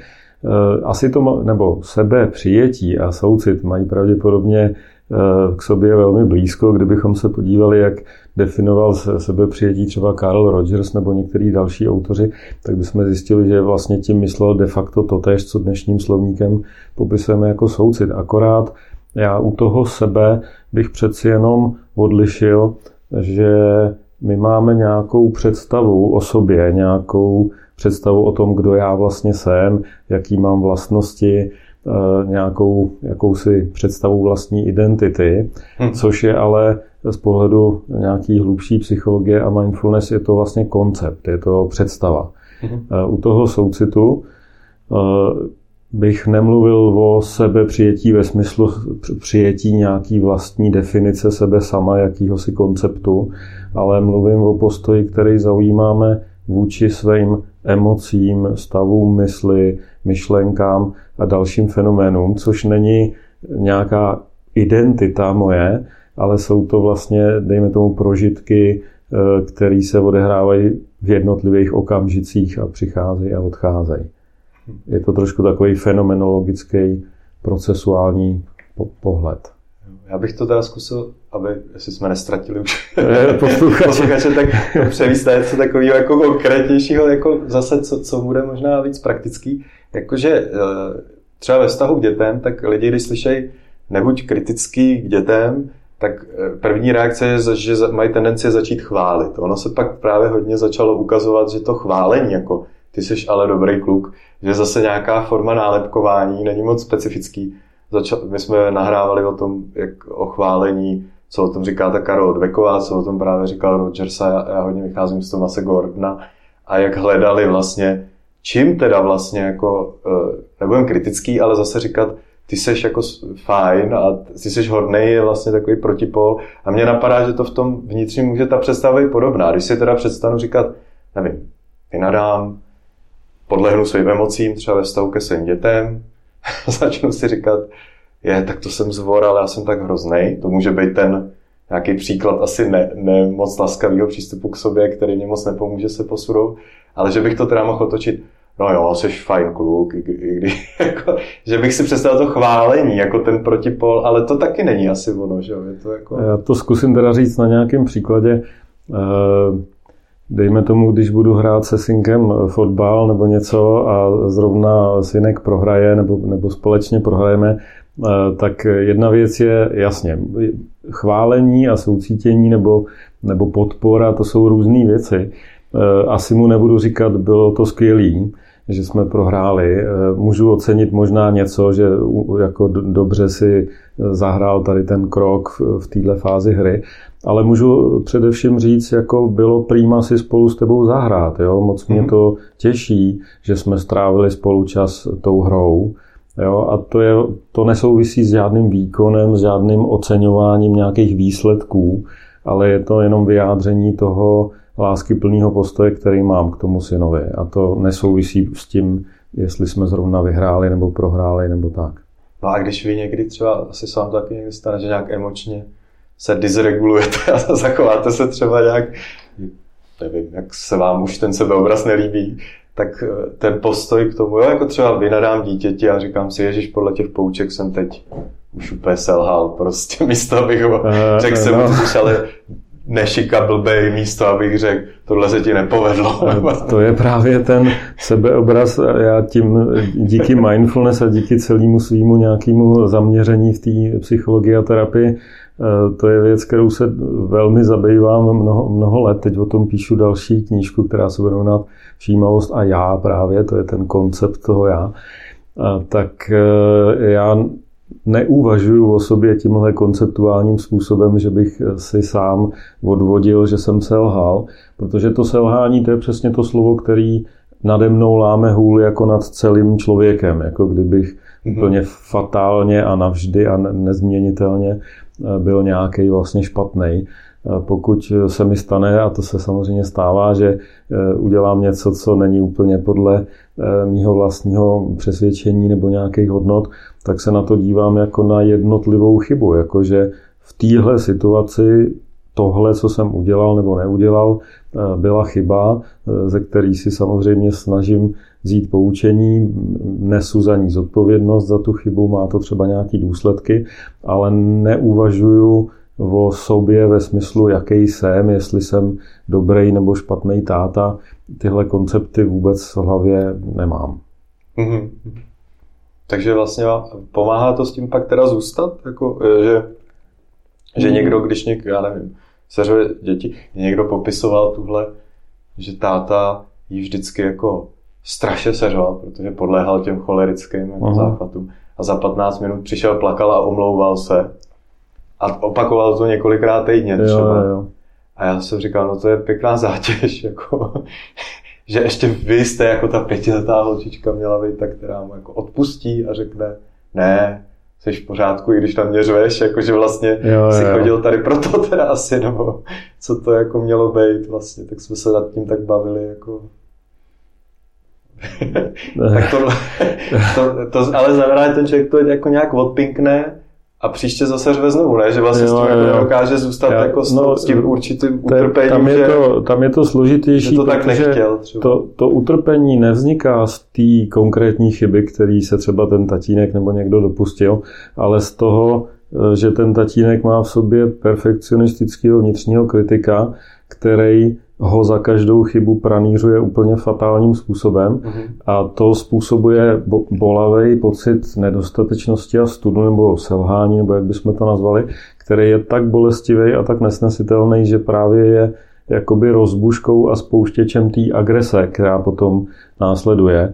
uh, 0.42 0.90
asi 0.90 1.10
to, 1.10 1.42
nebo 1.42 1.82
sebe 1.82 2.26
přijetí 2.26 2.98
a 2.98 3.12
soucit 3.12 3.64
mají 3.64 3.84
pravděpodobně 3.84 4.74
Eh, 5.12 5.56
k 5.56 5.62
sobě 5.62 5.96
velmi 5.96 6.24
blízko. 6.24 6.72
Kdybychom 6.72 7.14
se 7.14 7.28
podívali, 7.28 7.78
jak 7.78 7.94
definoval 8.40 8.94
sebe 8.94 9.46
přijetí 9.46 9.86
třeba 9.86 10.14
Carl 10.14 10.50
Rogers 10.50 10.92
nebo 10.92 11.12
některý 11.12 11.52
další 11.52 11.88
autoři, 11.88 12.32
tak 12.62 12.76
bychom 12.76 13.04
zjistili, 13.04 13.48
že 13.48 13.60
vlastně 13.60 13.98
tím 13.98 14.20
myslel 14.20 14.54
de 14.54 14.66
facto 14.66 15.02
totéž, 15.02 15.44
co 15.44 15.58
dnešním 15.58 16.00
slovníkem 16.00 16.62
popisujeme 16.94 17.48
jako 17.48 17.68
soucit. 17.68 18.10
Akorát 18.10 18.74
já 19.14 19.38
u 19.38 19.50
toho 19.50 19.84
sebe 19.84 20.40
bych 20.72 20.90
přeci 20.90 21.28
jenom 21.28 21.74
odlišil, 21.94 22.74
že 23.20 23.52
my 24.20 24.36
máme 24.36 24.74
nějakou 24.74 25.30
představu 25.30 26.14
o 26.14 26.20
sobě, 26.20 26.72
nějakou 26.72 27.50
představu 27.76 28.24
o 28.24 28.32
tom, 28.32 28.54
kdo 28.54 28.74
já 28.74 28.94
vlastně 28.94 29.34
jsem, 29.34 29.82
jaký 30.08 30.36
mám 30.36 30.62
vlastnosti, 30.62 31.50
eh, 31.50 32.26
nějakou 32.26 32.90
jakousi 33.02 33.70
představu 33.72 34.22
vlastní 34.22 34.68
identity, 34.68 35.50
hmm. 35.76 35.92
což 35.92 36.22
je 36.22 36.36
ale 36.36 36.78
z 37.10 37.16
pohledu 37.16 37.82
nějaký 37.88 38.40
hlubší 38.40 38.78
psychologie 38.78 39.42
a 39.42 39.50
mindfulness 39.50 40.10
je 40.10 40.20
to 40.20 40.34
vlastně 40.34 40.64
koncept, 40.64 41.28
je 41.28 41.38
to 41.38 41.66
představa. 41.70 42.30
Hmm. 42.60 42.86
U 43.08 43.16
toho 43.16 43.46
soucitu 43.46 44.22
eh, 44.92 44.96
bych 45.92 46.26
nemluvil 46.26 46.76
o 46.76 47.22
sebe 47.22 47.64
přijetí 47.64 48.12
ve 48.12 48.24
smyslu 48.24 48.72
přijetí 49.20 49.72
nějaký 49.72 50.20
vlastní 50.20 50.70
definice 50.70 51.30
sebe 51.30 51.60
sama, 51.60 51.98
jakýhosi 51.98 52.52
konceptu, 52.52 53.30
ale 53.74 54.00
mluvím 54.00 54.42
o 54.42 54.58
postoji, 54.58 55.04
který 55.04 55.38
zaujímáme 55.38 56.20
vůči 56.48 56.90
svým 56.90 57.42
emocím, 57.64 58.48
stavům 58.54 59.16
mysli, 59.16 59.78
myšlenkám 60.04 60.92
a 61.18 61.24
dalším 61.24 61.68
fenoménům, 61.68 62.34
což 62.34 62.64
není 62.64 63.12
nějaká 63.56 64.22
identita 64.54 65.32
moje, 65.32 65.84
ale 66.20 66.38
jsou 66.38 66.66
to 66.66 66.80
vlastně, 66.80 67.26
dejme 67.40 67.70
tomu, 67.70 67.94
prožitky, 67.94 68.82
eh, 69.12 69.42
které 69.42 69.82
se 69.82 70.00
odehrávají 70.00 70.80
v 71.02 71.10
jednotlivých 71.10 71.72
okamžicích 71.72 72.58
a 72.58 72.66
přicházejí 72.66 73.34
a 73.34 73.40
odcházejí. 73.40 74.04
Je 74.86 75.00
to 75.00 75.12
trošku 75.12 75.42
takový 75.42 75.74
fenomenologický, 75.74 77.04
procesuální 77.42 78.44
pohled. 79.00 79.52
Já 80.08 80.18
bych 80.18 80.32
to 80.32 80.46
teda 80.46 80.62
zkusil, 80.62 81.14
aby, 81.32 81.48
jestli 81.74 81.92
jsme 81.92 82.08
nestratili 82.08 82.60
už 82.60 82.94
posluchače, 83.84 84.30
tak 84.30 84.46
převíst 84.88 85.26
něco 85.26 85.56
takového 85.56 85.96
jako 85.96 86.16
konkrétnějšího, 86.16 87.08
jako 87.08 87.40
zase, 87.46 87.80
co, 87.80 88.00
co 88.00 88.20
bude 88.20 88.42
možná 88.42 88.80
víc 88.80 88.98
praktický. 88.98 89.64
Jakože 89.94 90.30
eh, 90.30 90.50
třeba 91.38 91.58
ve 91.58 91.68
vztahu 91.68 91.96
k 91.96 92.02
dětem, 92.02 92.40
tak 92.40 92.62
lidi, 92.62 92.88
když 92.88 93.02
slyšejí 93.02 93.50
nebuď 93.90 94.26
kritický 94.26 95.02
k 95.02 95.08
dětem, 95.08 95.70
tak 96.00 96.12
eh, 96.24 96.56
první 96.56 96.92
reakce 96.92 97.26
je, 97.26 97.38
že 97.56 97.74
mají 97.90 98.12
tendenci 98.12 98.50
začít 98.50 98.82
chválit. 98.82 99.38
Ono 99.38 99.56
se 99.56 99.68
pak 99.68 99.98
právě 99.98 100.28
hodně 100.28 100.56
začalo 100.56 100.96
ukazovat, 100.96 101.48
že 101.48 101.60
to 101.60 101.74
chválení, 101.74 102.32
jako 102.32 102.64
ty 102.92 103.02
jsi 103.02 103.26
ale 103.28 103.46
dobrý 103.46 103.80
kluk, 103.80 104.12
že 104.42 104.54
zase 104.54 104.80
nějaká 104.80 105.22
forma 105.22 105.54
nálepkování 105.54 106.44
není 106.44 106.62
moc 106.62 106.82
specifický. 106.82 107.54
My 108.30 108.38
jsme 108.38 108.70
nahrávali 108.70 109.24
o 109.24 109.32
tom, 109.32 109.62
jak 109.74 109.90
o 110.08 110.26
chválení, 110.26 111.10
co 111.30 111.44
o 111.44 111.52
tom 111.52 111.64
říká 111.64 111.90
ta 111.90 112.00
Karol 112.00 112.32
Dveková, 112.32 112.80
co 112.80 112.98
o 112.98 113.02
tom 113.02 113.18
právě 113.18 113.46
říkal 113.46 113.76
Rogersa, 113.76 114.28
já, 114.28 114.54
já 114.54 114.60
hodně 114.60 114.82
vycházím 114.82 115.22
z 115.22 115.30
Tomase 115.30 115.62
Gordona, 115.62 116.18
a 116.66 116.78
jak 116.78 116.96
hledali 116.96 117.48
vlastně, 117.48 118.10
čím 118.42 118.78
teda 118.78 119.00
vlastně 119.00 119.40
jako, 119.40 119.94
eh, 120.06 120.42
nebudem 120.60 120.86
kritický, 120.86 121.40
ale 121.40 121.56
zase 121.56 121.80
říkat, 121.80 122.08
ty 122.50 122.56
seš 122.56 122.84
jako 122.84 123.00
fajn 123.44 123.94
a 123.94 124.18
ty 124.42 124.50
seš 124.50 124.70
hodnej 124.70 125.12
je 125.12 125.20
vlastně 125.20 125.52
takový 125.52 125.76
protipol. 125.76 126.36
A 126.64 126.70
mně 126.70 126.86
napadá, 126.86 127.26
že 127.26 127.32
to 127.32 127.44
v 127.44 127.50
tom 127.50 127.80
vnitřním 127.86 128.26
může 128.26 128.46
ta 128.46 128.58
představa 128.58 129.00
být 129.00 129.10
podobná. 129.12 129.52
Když 129.52 129.64
si 129.64 129.76
teda 129.76 129.94
přestanu 129.94 130.38
říkat, 130.38 130.66
nevím, 131.16 131.50
vynadám, 131.92 132.58
podlehnu 133.48 133.84
svým 133.84 134.08
emocím, 134.08 134.54
třeba 134.54 134.76
ve 134.76 134.82
vztahu 134.82 135.10
ke 135.10 135.20
svým 135.20 135.44
dětem, 135.44 136.04
začnu 136.66 137.12
si 137.12 137.28
říkat, 137.28 137.60
je, 138.22 138.42
tak 138.42 138.60
to 138.60 138.68
jsem 138.68 138.92
zvor, 138.92 139.24
ale 139.24 139.40
já 139.40 139.46
jsem 139.46 139.64
tak 139.64 139.82
hrozný. 139.82 140.38
To 140.42 140.48
může 140.48 140.70
být 140.70 140.94
ten 140.94 141.32
nějaký 141.70 141.94
příklad 141.94 142.42
asi 142.42 142.70
ne, 142.70 142.90
ne 142.94 143.26
moc 143.26 143.58
laskavého 143.58 144.06
přístupu 144.06 144.48
k 144.48 144.56
sobě, 144.56 144.88
který 144.88 145.16
mě 145.16 145.26
moc 145.26 145.44
nepomůže 145.44 145.88
se 145.88 146.04
posunout, 146.04 146.56
ale 146.96 147.12
že 147.12 147.20
bych 147.20 147.34
to 147.34 147.46
teda 147.46 147.64
mohl 147.64 147.84
otočit, 147.84 148.24
no 148.60 148.68
jo, 148.68 148.94
jsi 148.94 149.08
fajn 149.08 149.52
kluk, 149.54 149.94
i, 149.94 149.98
i 149.98 150.36
když, 150.36 150.76
jako, 150.86 151.16
že 151.46 151.58
bych 151.58 151.74
si 151.74 151.82
představil 151.82 152.18
to 152.18 152.26
chválení, 152.26 152.96
jako 152.96 153.18
ten 153.18 153.44
protipol, 153.44 154.06
ale 154.06 154.24
to 154.24 154.38
taky 154.38 154.64
není 154.64 154.88
asi 154.88 155.12
ono, 155.12 155.42
že 155.42 155.52
jo, 155.52 155.64
je 155.64 155.74
to 155.74 155.92
jako... 155.92 156.20
Já 156.20 156.36
to 156.36 156.54
zkusím 156.54 156.94
teda 156.94 157.12
říct 157.12 157.36
na 157.36 157.46
nějakém 157.46 157.84
příkladě. 157.84 158.42
Uh 158.88 159.60
dejme 160.30 160.62
tomu, 160.62 160.92
když 160.92 161.10
budu 161.10 161.34
hrát 161.34 161.64
se 161.64 161.78
synkem 161.78 162.32
fotbal 162.48 163.08
nebo 163.08 163.26
něco 163.26 163.88
a 163.88 164.28
zrovna 164.30 165.02
synek 165.02 165.40
prohraje 165.40 165.96
nebo, 165.96 166.20
nebo 166.24 166.50
společně 166.50 167.00
prohrajeme, 167.00 167.56
eh, 167.58 168.08
tak 168.36 168.66
jedna 168.78 169.10
věc 169.10 169.40
je 169.40 169.70
jasně, 169.72 170.18
chválení 170.90 171.68
a 171.68 171.76
soucítění 171.76 172.50
nebo, 172.50 172.84
nebo 173.22 173.50
podpora, 173.50 174.12
to 174.12 174.24
jsou 174.24 174.48
různé 174.48 174.86
věci. 174.86 175.30
Eh, 175.74 176.06
asi 176.06 176.34
mu 176.34 176.46
nebudu 176.46 176.78
říkat, 176.78 177.16
bylo 177.16 177.52
to 177.52 177.66
skvělý, 177.66 178.32
že 178.72 178.84
jsme 178.84 179.04
prohráli. 179.04 179.80
Eh, 179.80 179.86
můžu 180.16 180.52
ocenit 180.52 180.92
možná 180.92 181.30
něco, 181.30 181.72
že 181.72 181.88
jako 182.40 182.68
dobře 182.68 183.28
si 183.28 183.68
zahrál 184.10 184.62
tady 184.62 184.84
ten 184.84 185.08
krok 185.08 185.62
v 185.78 185.86
této 185.86 186.14
fázi 186.14 186.52
hry, 186.52 186.82
ale 187.24 187.44
můžu 187.44 188.00
především 188.04 188.58
říct, 188.58 188.92
jako 188.92 189.28
bylo 189.28 189.62
prýma 189.62 190.02
si 190.02 190.18
spolu 190.18 190.48
s 190.48 190.56
tebou 190.56 190.86
zahrát. 190.86 191.40
Jo? 191.40 191.60
Moc 191.60 191.86
mě 191.88 192.00
mhm. 192.00 192.08
to 192.08 192.34
těší, 192.56 193.20
že 193.42 193.56
jsme 193.56 193.78
strávili 193.78 194.30
spolu 194.30 194.64
čas 194.64 195.08
tou 195.20 195.40
hrou. 195.40 195.94
Jo? 196.42 196.68
A 196.70 196.76
to, 196.76 197.00
je, 197.00 197.14
to 197.52 197.64
nesouvisí 197.64 198.24
s 198.24 198.30
žádným 198.30 198.70
výkonem, 198.70 199.36
s 199.36 199.40
žádným 199.40 199.84
oceňováním 199.84 200.72
nějakých 200.72 201.16
výsledků, 201.16 202.04
ale 202.44 202.68
je 202.68 202.80
to 202.80 203.00
jenom 203.00 203.26
vyjádření 203.26 203.92
toho 203.92 204.50
lásky 204.80 205.14
plného 205.14 205.50
postoje, 205.50 205.90
který 205.90 206.22
mám 206.22 206.50
k 206.50 206.56
tomu 206.56 206.80
synovi. 206.80 207.22
A 207.34 207.44
to 207.44 207.74
nesouvisí 207.74 208.50
s 208.54 208.66
tím, 208.66 209.06
jestli 209.34 209.66
jsme 209.66 209.86
zrovna 209.86 210.20
vyhráli 210.20 210.70
nebo 210.70 210.90
prohráli 210.90 211.48
nebo 211.48 211.70
tak. 211.70 211.92
No 212.42 212.48
a 212.48 212.58
když 212.58 212.86
vy 212.86 212.96
někdy 212.96 213.24
třeba, 213.24 213.52
asi 213.52 213.86
sám 213.86 214.10
taky 214.10 214.34
někdy 214.34 214.52
stane, 214.52 214.80
že 214.80 214.86
nějak 214.86 215.10
emočně 215.10 215.64
se 216.18 216.34
dysregulujete 216.34 217.32
a 217.32 217.38
zachováte 217.56 218.10
se 218.10 218.28
třeba 218.28 218.60
nějak, 218.62 218.84
nevím, 220.00 220.28
jak 220.32 220.54
se 220.54 220.76
vám 220.76 221.02
už 221.02 221.18
ten 221.18 221.32
sebeobraz 221.32 221.84
nelíbí, 221.84 222.38
tak 222.74 223.02
eh, 223.02 223.30
ten 223.38 223.60
postoj 223.60 224.04
k 224.04 224.16
tomu, 224.16 224.38
jo, 224.38 224.50
jako 224.50 224.66
třeba 224.66 224.98
vynadám 224.98 225.42
dítěti 225.42 225.90
a 225.90 225.98
říkám 225.98 226.30
si, 226.30 226.42
Ježíš, 226.42 226.66
podle 226.66 226.92
těch 226.92 227.08
pouček 227.08 227.52
jsem 227.52 227.72
teď 227.72 228.04
už 228.52 228.72
úplně 228.72 228.96
selhal, 228.96 229.48
prostě 229.48 230.04
místo, 230.06 230.36
abych 230.36 230.62
ho 230.62 230.80
uh, 230.80 230.90
řekl 231.18 231.36
jsem 231.36 231.52
no. 231.52 231.74
ale 232.00 232.28
nešika 232.86 233.46
blbej 233.46 233.92
místo, 233.92 234.26
abych 234.26 234.58
řekl, 234.58 234.82
tohle 235.04 235.28
se 235.28 235.40
ti 235.40 235.54
nepovedlo. 235.54 236.20
To 236.70 236.80
je 236.80 236.92
právě 236.92 237.38
ten 237.38 237.70
sebeobraz. 237.98 238.80
Já 239.00 239.22
tím 239.22 239.66
díky 239.94 240.34
mindfulness 240.34 241.02
a 241.02 241.06
díky 241.06 241.38
celému 241.38 241.80
svýmu 241.80 242.16
nějakému 242.16 242.86
zaměření 242.86 243.52
v 243.52 243.58
té 243.58 243.98
psychologii 243.98 244.56
a 244.56 244.62
terapii, 244.62 245.08
eh, 245.08 245.96
to 245.96 246.08
je 246.08 246.20
věc, 246.20 246.44
kterou 246.44 246.70
se 246.70 246.92
velmi 247.28 247.64
zabývám 247.64 248.36
mnoho, 248.36 248.68
mnoho 248.68 249.00
let. 249.02 249.20
Teď 249.20 249.38
o 249.38 249.46
tom 249.46 249.66
píšu 249.66 249.96
další 249.96 250.42
knížku, 250.42 250.82
která 250.82 251.10
se 251.10 251.22
bude 251.22 251.34
jmenovat 251.34 251.66
Všímavost 251.98 252.50
a 252.54 252.62
já 252.62 252.96
právě, 252.96 253.44
to 253.44 253.56
je 253.56 253.64
ten 253.64 253.86
koncept 253.86 254.38
toho 254.46 254.66
já. 254.66 254.92
Tak 255.88 256.30
eh, 256.30 257.10
já 257.10 257.36
neuvažuju 258.06 258.92
o 258.92 259.00
sobě 259.00 259.36
tímhle 259.36 259.72
konceptuálním 259.72 260.58
způsobem, 260.58 261.18
že 261.18 261.30
bych 261.30 261.62
si 261.76 262.02
sám 262.02 262.50
odvodil, 262.82 263.46
že 263.46 263.58
jsem 263.58 263.80
selhal, 263.80 264.44
protože 264.76 265.10
to 265.10 265.24
selhání 265.24 265.84
to 265.84 265.90
je 265.90 265.96
přesně 265.96 266.30
to 266.30 266.44
slovo, 266.44 266.76
který 266.76 267.24
nade 267.64 267.88
mnou 267.88 268.16
láme 268.16 268.52
hůl 268.52 268.80
jako 268.80 269.06
nad 269.06 269.24
celým 269.24 269.78
člověkem, 269.78 270.40
jako 270.40 270.66
kdybych 270.66 271.16
mm-hmm. 271.16 271.56
úplně 271.56 271.82
fatálně 271.84 272.84
a 272.84 272.96
navždy 272.96 273.46
a 273.46 273.56
nezměnitelně 273.56 274.70
eh, 274.80 275.38
byl 275.38 275.62
nějaký 275.62 276.10
vlastně 276.10 276.42
špatný. 276.42 277.06
Pokud 277.60 278.12
se 278.26 278.44
mi 278.44 278.56
stane, 278.56 279.00
a 279.00 279.10
to 279.10 279.22
se 279.22 279.38
samozřejmě 279.38 279.84
stává, 279.84 280.34
že 280.34 280.58
eh, 280.90 281.14
udělám 281.14 281.60
něco, 281.60 281.92
co 281.92 282.16
není 282.16 282.40
úplně 282.40 282.78
podle 282.78 283.26
eh, 283.58 283.86
mýho 283.86 284.14
vlastního 284.14 284.94
přesvědčení 284.96 285.68
nebo 285.68 285.88
nějakých 285.88 286.30
hodnot, 286.30 286.68
tak 287.04 287.20
se 287.20 287.32
na 287.32 287.42
to 287.42 287.56
dívám 287.56 287.96
jako 287.96 288.22
na 288.22 288.42
jednotlivou 288.42 289.18
chybu, 289.18 289.54
jakože 289.54 290.10
v 290.40 290.52
téhle 290.52 290.98
situaci 290.98 291.94
tohle, 292.34 292.74
co 292.74 292.88
jsem 292.88 293.14
udělal 293.14 293.56
nebo 293.56 293.78
neudělal, 293.78 294.38
eh, 294.74 294.78
byla 294.96 295.24
chyba, 295.24 295.80
ze 296.26 296.40
který 296.40 296.74
si 296.74 296.90
samozřejmě 296.90 297.52
snažím 297.52 298.14
vzít 298.44 298.70
poučení, 298.70 299.54
nesu 299.98 300.42
za 300.42 300.56
ní 300.56 300.70
zodpovědnost 300.70 301.46
za 301.46 301.58
tu 301.58 301.72
chybu, 301.72 302.08
má 302.08 302.26
to 302.26 302.38
třeba 302.38 302.66
nějaké 302.66 302.98
důsledky, 302.98 303.64
ale 304.04 304.30
neuvažuju 304.30 305.70
o 306.00 306.32
sobě 306.32 306.86
ve 306.86 307.00
smyslu, 307.00 307.48
jaký 307.48 307.74
jsem, 307.74 308.30
jestli 308.30 308.60
jsem 308.60 308.98
dobrý 309.28 309.72
nebo 309.72 309.94
špatný 309.94 310.42
táta. 310.42 310.98
Tyhle 311.38 311.64
koncepty 311.64 312.24
vůbec 312.24 312.74
v 312.74 312.76
hlavě 312.76 313.34
nemám. 313.54 314.00
Mm-hmm. 314.58 314.90
Takže 316.06 316.34
vlastně 316.34 316.64
pomáhá 317.12 317.52
to 317.52 317.64
s 317.64 317.72
tím 317.72 317.88
pak 317.88 318.08
teda 318.08 318.26
zůstat? 318.26 318.78
Jako, 318.86 319.18
e, 319.24 319.44
že, 319.44 319.62
že 320.76 320.86
hmm. 320.86 320.94
někdo, 320.94 321.20
když 321.20 321.44
někdo, 321.44 321.70
já 321.70 321.80
nevím, 321.80 322.16
seřve 322.48 322.88
děti, 323.02 323.34
někdo 323.54 323.84
popisoval 323.84 324.50
tuhle, 324.50 324.86
že 325.58 325.76
táta 325.76 326.44
jí 326.70 326.80
vždycky 326.80 327.22
jako 327.22 327.68
strašně 328.04 328.54
seřval, 328.54 328.94
protože 328.94 329.30
podléhal 329.30 329.84
těm 329.84 330.00
cholerickým 330.00 330.70
jako 330.70 330.94
záchvatům. 330.94 331.52
A 331.78 331.82
za 331.82 331.96
15 331.96 332.40
minut 332.40 332.64
přišel, 332.64 332.94
plakal 332.94 333.32
a 333.32 333.40
omlouval 333.40 333.96
se. 333.96 334.32
A 335.20 335.42
opakoval 335.42 335.98
to 335.98 336.06
několikrát 336.06 336.64
týdně 336.64 336.98
třeba. 336.98 337.42
Jo, 337.42 337.50
jo. 337.50 337.66
A 338.16 338.26
já 338.26 338.40
jsem 338.40 338.60
říkal, 338.60 338.88
no 338.88 339.00
to 339.00 339.08
je 339.08 339.16
pěkná 339.16 339.56
zátěž, 339.56 340.24
jako, 340.24 340.84
že 341.66 341.80
ještě 341.80 342.06
vy 342.06 342.44
jste 342.44 342.64
jako 342.64 342.88
ta 342.88 343.00
pětiletá 343.00 343.62
holčička 343.62 344.12
měla 344.12 344.42
být 344.42 344.58
ta, 344.58 344.66
která 344.66 345.02
mu 345.02 345.14
jako 345.14 345.32
odpustí 345.32 346.06
a 346.06 346.14
řekne, 346.14 346.56
ne, 346.94 347.44
jsi 347.80 347.92
v 347.92 348.06
pořádku, 348.06 348.52
i 348.52 348.58
když 348.58 348.74
tam 348.74 348.88
mě 348.88 349.02
řveš, 349.02 349.40
jakože 349.40 349.72
vlastně 349.72 350.18
jo, 350.22 350.52
jsi 350.52 350.62
jo. 350.64 350.72
chodil 350.72 351.02
tady 351.02 351.18
proto 351.18 351.58
teda 351.58 351.84
asi, 351.84 352.20
nebo 352.20 352.62
co 353.00 353.20
to 353.20 353.32
jako 353.32 353.60
mělo 353.60 353.92
být 353.92 354.28
vlastně, 354.28 354.64
tak 354.64 354.80
jsme 354.80 354.96
se 354.96 355.12
nad 355.12 355.30
tím 355.30 355.46
tak 355.46 355.60
bavili, 355.60 356.08
jako 356.08 356.42
tak 359.14 359.30
to, 359.30 359.38
to, 360.34 360.70
to, 360.70 360.96
ale 360.96 361.14
znamená, 361.14 361.54
ten 361.54 361.66
člověk 361.66 361.90
to 361.90 361.98
jako 361.98 362.28
nějak 362.28 362.54
odpinkne 362.54 363.40
a 363.80 363.88
příště 363.88 364.26
zase 364.26 364.54
řve 364.54 364.70
znovu, 364.70 364.96
ne? 364.96 365.12
Že 365.12 365.20
vlastně 365.20 365.46
jo, 365.46 365.56
s 365.56 365.68
tím 365.68 365.78
jako 365.78 365.98
dokáže 366.00 366.38
zůstat 366.38 366.72
já, 366.72 366.84
jako 366.84 367.04
s, 367.04 367.12
no, 367.12 367.36
s 367.36 367.44
tím 367.44 367.64
určitým 367.66 368.24
utrpením. 368.24 368.70
Tam 368.70 368.88
je, 368.88 369.06
to, 369.08 369.40
tam 369.40 369.62
je 369.62 369.70
to 369.70 369.84
složitější, 369.84 370.56
to 370.56 370.64
tak 370.64 370.86
nechtěl, 370.86 371.38
třeba. 371.38 371.62
to, 371.62 371.86
to 371.96 372.08
utrpení 372.08 372.76
nevzniká 372.76 373.46
z 373.46 373.58
té 373.58 374.06
konkrétní 374.12 374.72
chyby, 374.72 375.02
který 375.02 375.42
se 375.42 375.58
třeba 375.58 375.86
ten 375.86 376.06
tatínek 376.06 376.54
nebo 376.54 376.72
někdo 376.72 377.00
dopustil, 377.00 377.60
ale 377.96 378.20
z 378.20 378.32
toho, 378.32 378.86
že 379.34 379.50
ten 379.50 379.74
tatínek 379.74 380.24
má 380.24 380.42
v 380.42 380.48
sobě 380.48 380.86
perfekcionistického 380.86 382.18
vnitřního 382.18 382.66
kritika, 382.66 383.34
který 383.68 384.36
ho 384.60 384.84
za 384.84 384.98
každou 384.98 385.42
chybu 385.42 385.80
pranířuje 385.80 386.40
úplně 386.40 386.76
fatálním 386.76 387.34
způsobem 387.34 387.98
mm-hmm. 387.98 388.28
a 388.46 388.64
to 388.64 388.94
způsobuje 388.94 389.82
bolavý 390.10 390.76
pocit 390.76 391.36
nedostatečnosti 391.36 392.38
a 392.38 392.46
studu 392.46 392.84
nebo 392.84 393.16
selhání, 393.16 393.76
nebo 393.76 393.94
jak 393.94 394.04
bychom 394.04 394.34
to 394.34 394.46
nazvali, 394.46 394.86
který 395.24 395.50
je 395.50 395.58
tak 395.58 395.88
bolestivý 395.88 396.54
a 396.54 396.62
tak 396.62 396.80
nesnesitelný, 396.80 397.66
že 397.66 397.78
právě 397.78 398.26
je 398.26 398.52
jakoby 398.88 399.30
rozbuškou 399.30 400.10
a 400.10 400.16
spouštěčem 400.16 400.90
té 400.90 401.00
agrese, 401.14 401.66
která 401.66 401.98
potom 401.98 402.46
následuje. 402.80 403.40
E, 403.40 403.52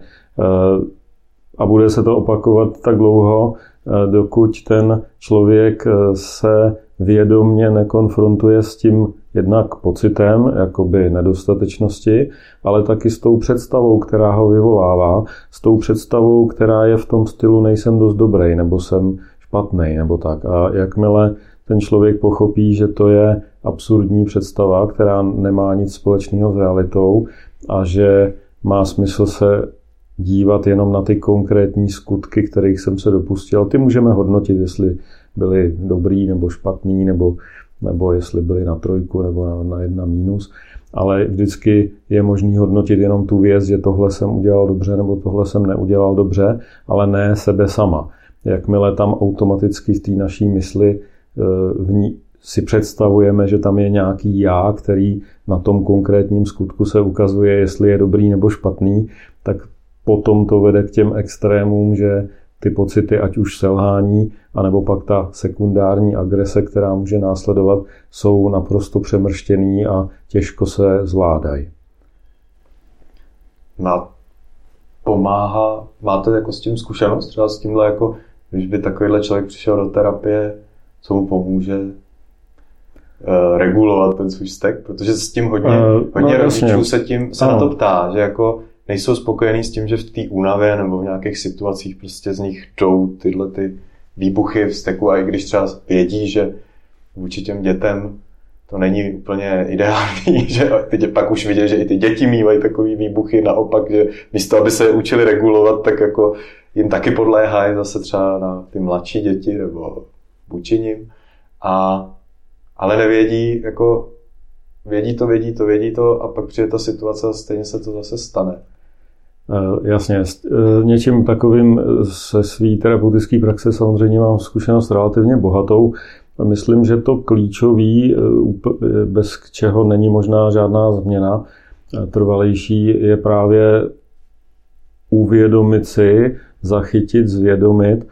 a 1.57 1.65
bude 1.65 1.89
se 1.89 2.03
to 2.03 2.17
opakovat 2.17 2.81
tak 2.81 2.97
dlouho, 2.97 3.53
e, 3.53 4.11
dokud 4.11 4.63
ten 4.67 5.01
člověk 5.19 5.87
e, 5.87 5.91
se 6.13 6.75
vědomně 6.99 7.69
nekonfrontuje 7.69 8.63
s 8.63 8.75
tím 8.75 9.13
jednak 9.37 9.75
pocitem 9.75 10.53
jakoby 10.57 11.09
nedostatečnosti, 11.09 12.29
ale 12.63 12.83
taky 12.83 13.09
s 13.09 13.19
tou 13.19 13.37
představou, 13.37 13.99
která 13.99 14.31
ho 14.31 14.49
vyvolává, 14.49 15.23
s 15.51 15.61
tou 15.61 15.77
představou, 15.77 16.47
která 16.47 16.85
je 16.85 16.97
v 16.97 17.05
tom 17.05 17.27
stylu 17.27 17.61
nejsem 17.61 17.99
dost 17.99 18.15
dobrý, 18.15 18.55
nebo 18.55 18.79
jsem 18.79 19.17
špatný, 19.39 19.97
nebo 19.97 20.17
tak. 20.17 20.45
A 20.45 20.75
jakmile 20.75 21.35
ten 21.67 21.79
člověk 21.79 22.19
pochopí, 22.19 22.73
že 22.73 22.87
to 22.87 23.07
je 23.07 23.41
absurdní 23.63 24.25
představa, 24.25 24.87
která 24.87 25.21
nemá 25.21 25.73
nic 25.73 25.93
společného 25.93 26.53
s 26.53 26.57
realitou 26.57 27.27
a 27.69 27.83
že 27.83 28.33
má 28.63 28.85
smysl 28.85 29.25
se 29.25 29.71
dívat 30.17 30.67
jenom 30.67 30.91
na 30.91 31.01
ty 31.01 31.15
konkrétní 31.15 31.89
skutky, 31.89 32.43
kterých 32.43 32.79
jsem 32.79 32.99
se 32.99 33.11
dopustil. 33.11 33.65
Ty 33.65 33.77
můžeme 33.77 34.13
hodnotit, 34.13 34.57
jestli 34.57 34.97
byli 35.35 35.75
dobrý 35.77 36.27
nebo 36.27 36.49
špatný, 36.49 37.05
nebo 37.05 37.35
nebo 37.81 38.13
jestli 38.13 38.41
byli 38.41 38.65
na 38.65 38.75
trojku 38.75 39.21
nebo 39.21 39.45
na, 39.45 39.63
na 39.63 39.81
jedna 39.81 40.05
mínus, 40.05 40.51
ale 40.93 41.25
vždycky 41.25 41.91
je 42.09 42.23
možný 42.23 42.57
hodnotit 42.57 42.99
jenom 42.99 43.27
tu 43.27 43.39
věc, 43.39 43.63
že 43.63 43.77
tohle 43.77 44.11
jsem 44.11 44.29
udělal 44.29 44.67
dobře 44.67 44.97
nebo 44.97 45.15
tohle 45.15 45.45
jsem 45.45 45.65
neudělal 45.65 46.15
dobře, 46.15 46.59
ale 46.87 47.07
ne 47.07 47.35
sebe 47.35 47.67
sama. 47.67 48.09
Jakmile 48.45 48.95
tam 48.95 49.13
automaticky 49.13 49.93
v 49.93 49.99
té 49.99 50.11
naší 50.11 50.47
mysli 50.47 50.99
eh, 50.99 51.43
v 51.83 51.91
ní, 51.91 52.17
si 52.41 52.61
představujeme, 52.61 53.47
že 53.47 53.57
tam 53.57 53.79
je 53.79 53.89
nějaký 53.89 54.39
já, 54.39 54.73
který 54.77 55.21
na 55.47 55.59
tom 55.59 55.83
konkrétním 55.83 56.45
skutku 56.45 56.85
se 56.85 57.01
ukazuje, 57.01 57.53
jestli 57.53 57.89
je 57.89 57.97
dobrý 57.97 58.29
nebo 58.29 58.49
špatný, 58.49 59.07
tak 59.43 59.57
potom 60.05 60.45
to 60.45 60.61
vede 60.61 60.83
k 60.83 60.91
těm 60.91 61.13
extrémům, 61.15 61.95
že 61.95 62.29
ty 62.59 62.69
pocity, 62.69 63.19
ať 63.19 63.37
už 63.37 63.57
selhání, 63.57 64.33
anebo 64.53 64.81
pak 64.81 65.03
ta 65.03 65.29
sekundární 65.31 66.15
agrese, 66.15 66.61
která 66.61 66.95
může 66.95 67.19
následovat, 67.19 67.83
jsou 68.11 68.49
naprosto 68.49 68.99
přemrštěný 68.99 69.85
a 69.85 70.09
těžko 70.27 70.65
se 70.65 70.99
zvládají. 71.03 71.69
Má, 73.79 74.09
pomáhá, 75.03 75.87
máte 76.01 76.31
jako 76.31 76.51
s 76.51 76.59
tím 76.59 76.77
zkušenost, 76.77 77.27
třeba 77.27 77.49
s 77.49 77.59
tímhle, 77.59 77.85
jako, 77.85 78.17
když 78.51 78.67
by 78.67 78.79
takovýhle 78.79 79.21
člověk 79.21 79.45
přišel 79.45 79.77
do 79.85 79.89
terapie, 79.89 80.55
co 81.01 81.13
mu 81.13 81.27
pomůže 81.27 81.77
uh, 81.77 83.57
regulovat 83.57 84.17
ten 84.17 84.31
svůj 84.31 84.47
vztek, 84.47 84.85
protože 84.85 85.13
s 85.13 85.31
tím 85.31 85.49
hodně, 85.49 85.69
uh, 85.69 86.07
hodně 86.13 86.37
no, 86.37 86.43
rodičů 86.43 86.83
se 86.83 86.99
tím 86.99 87.33
se 87.33 87.45
na 87.45 87.59
to 87.59 87.69
ptá, 87.69 88.09
že 88.13 88.19
jako 88.19 88.63
nejsou 88.87 89.15
spokojení 89.15 89.63
s 89.63 89.71
tím, 89.71 89.87
že 89.87 89.97
v 89.97 90.11
té 90.11 90.21
únavě 90.29 90.75
nebo 90.75 90.99
v 90.99 91.03
nějakých 91.03 91.37
situacích 91.37 91.95
prostě 91.95 92.33
z 92.33 92.39
nich 92.39 92.67
jdou 92.77 93.07
tyhle 93.07 93.51
ty 93.51 93.77
výbuchy 94.17 94.65
v 94.65 94.75
steku 94.75 95.11
a 95.11 95.17
i 95.17 95.23
když 95.23 95.45
třeba 95.45 95.67
vědí, 95.89 96.29
že 96.29 96.53
vůči 97.15 97.41
těm 97.41 97.61
dětem 97.61 98.19
to 98.69 98.77
není 98.77 99.13
úplně 99.13 99.65
ideální, 99.69 100.49
že 100.49 100.69
ty 100.89 101.07
pak 101.07 101.31
už 101.31 101.47
vidějí, 101.47 101.67
že 101.67 101.75
i 101.75 101.85
ty 101.85 101.97
děti 101.97 102.27
mývají 102.27 102.61
takový 102.61 102.95
výbuchy, 102.95 103.41
naopak, 103.41 103.91
že 103.91 104.05
místo, 104.33 104.57
aby 104.57 104.71
se 104.71 104.89
učili 104.89 105.23
regulovat, 105.23 105.83
tak 105.83 105.99
jako 105.99 106.33
jim 106.75 106.89
taky 106.89 107.11
podléhají 107.11 107.75
zase 107.75 107.99
třeba 107.99 108.39
na 108.39 108.67
ty 108.69 108.79
mladší 108.79 109.21
děti 109.21 109.53
nebo 109.53 110.05
vůči 110.49 110.79
nim. 110.79 111.11
A, 111.61 112.05
ale 112.77 112.97
nevědí, 112.97 113.61
jako 113.61 114.09
vědí 114.85 115.15
to, 115.15 115.27
vědí 115.27 115.55
to, 115.55 115.65
vědí 115.65 115.93
to 115.93 116.21
a 116.21 116.27
pak 116.27 116.45
přijde 116.45 116.67
ta 116.67 116.79
situace 116.79 117.27
a 117.27 117.33
stejně 117.33 117.65
se 117.65 117.79
to 117.79 117.91
zase 117.91 118.17
stane. 118.17 118.61
Eh, 119.49 119.89
jasně, 119.89 120.25
s 120.25 120.45
eh, 120.45 120.83
něčím 120.83 121.25
takovým 121.25 121.81
se 122.03 122.43
svý 122.43 122.77
terapeutický 122.77 123.39
praxe 123.39 123.71
samozřejmě 123.71 124.19
mám 124.19 124.39
zkušenost 124.39 124.91
relativně 124.91 125.37
bohatou. 125.37 125.93
Myslím, 126.43 126.85
že 126.85 126.97
to 126.97 127.17
klíčový, 127.17 128.15
eh, 128.15 129.05
bez 129.05 129.39
čeho 129.51 129.83
není 129.83 130.09
možná 130.09 130.49
žádná 130.49 130.91
změna 130.91 131.43
trvalejší, 132.11 132.85
je 132.85 133.17
právě 133.17 133.89
uvědomit 135.09 135.85
si, 135.85 136.37
zachytit, 136.61 137.27
zvědomit 137.27 138.07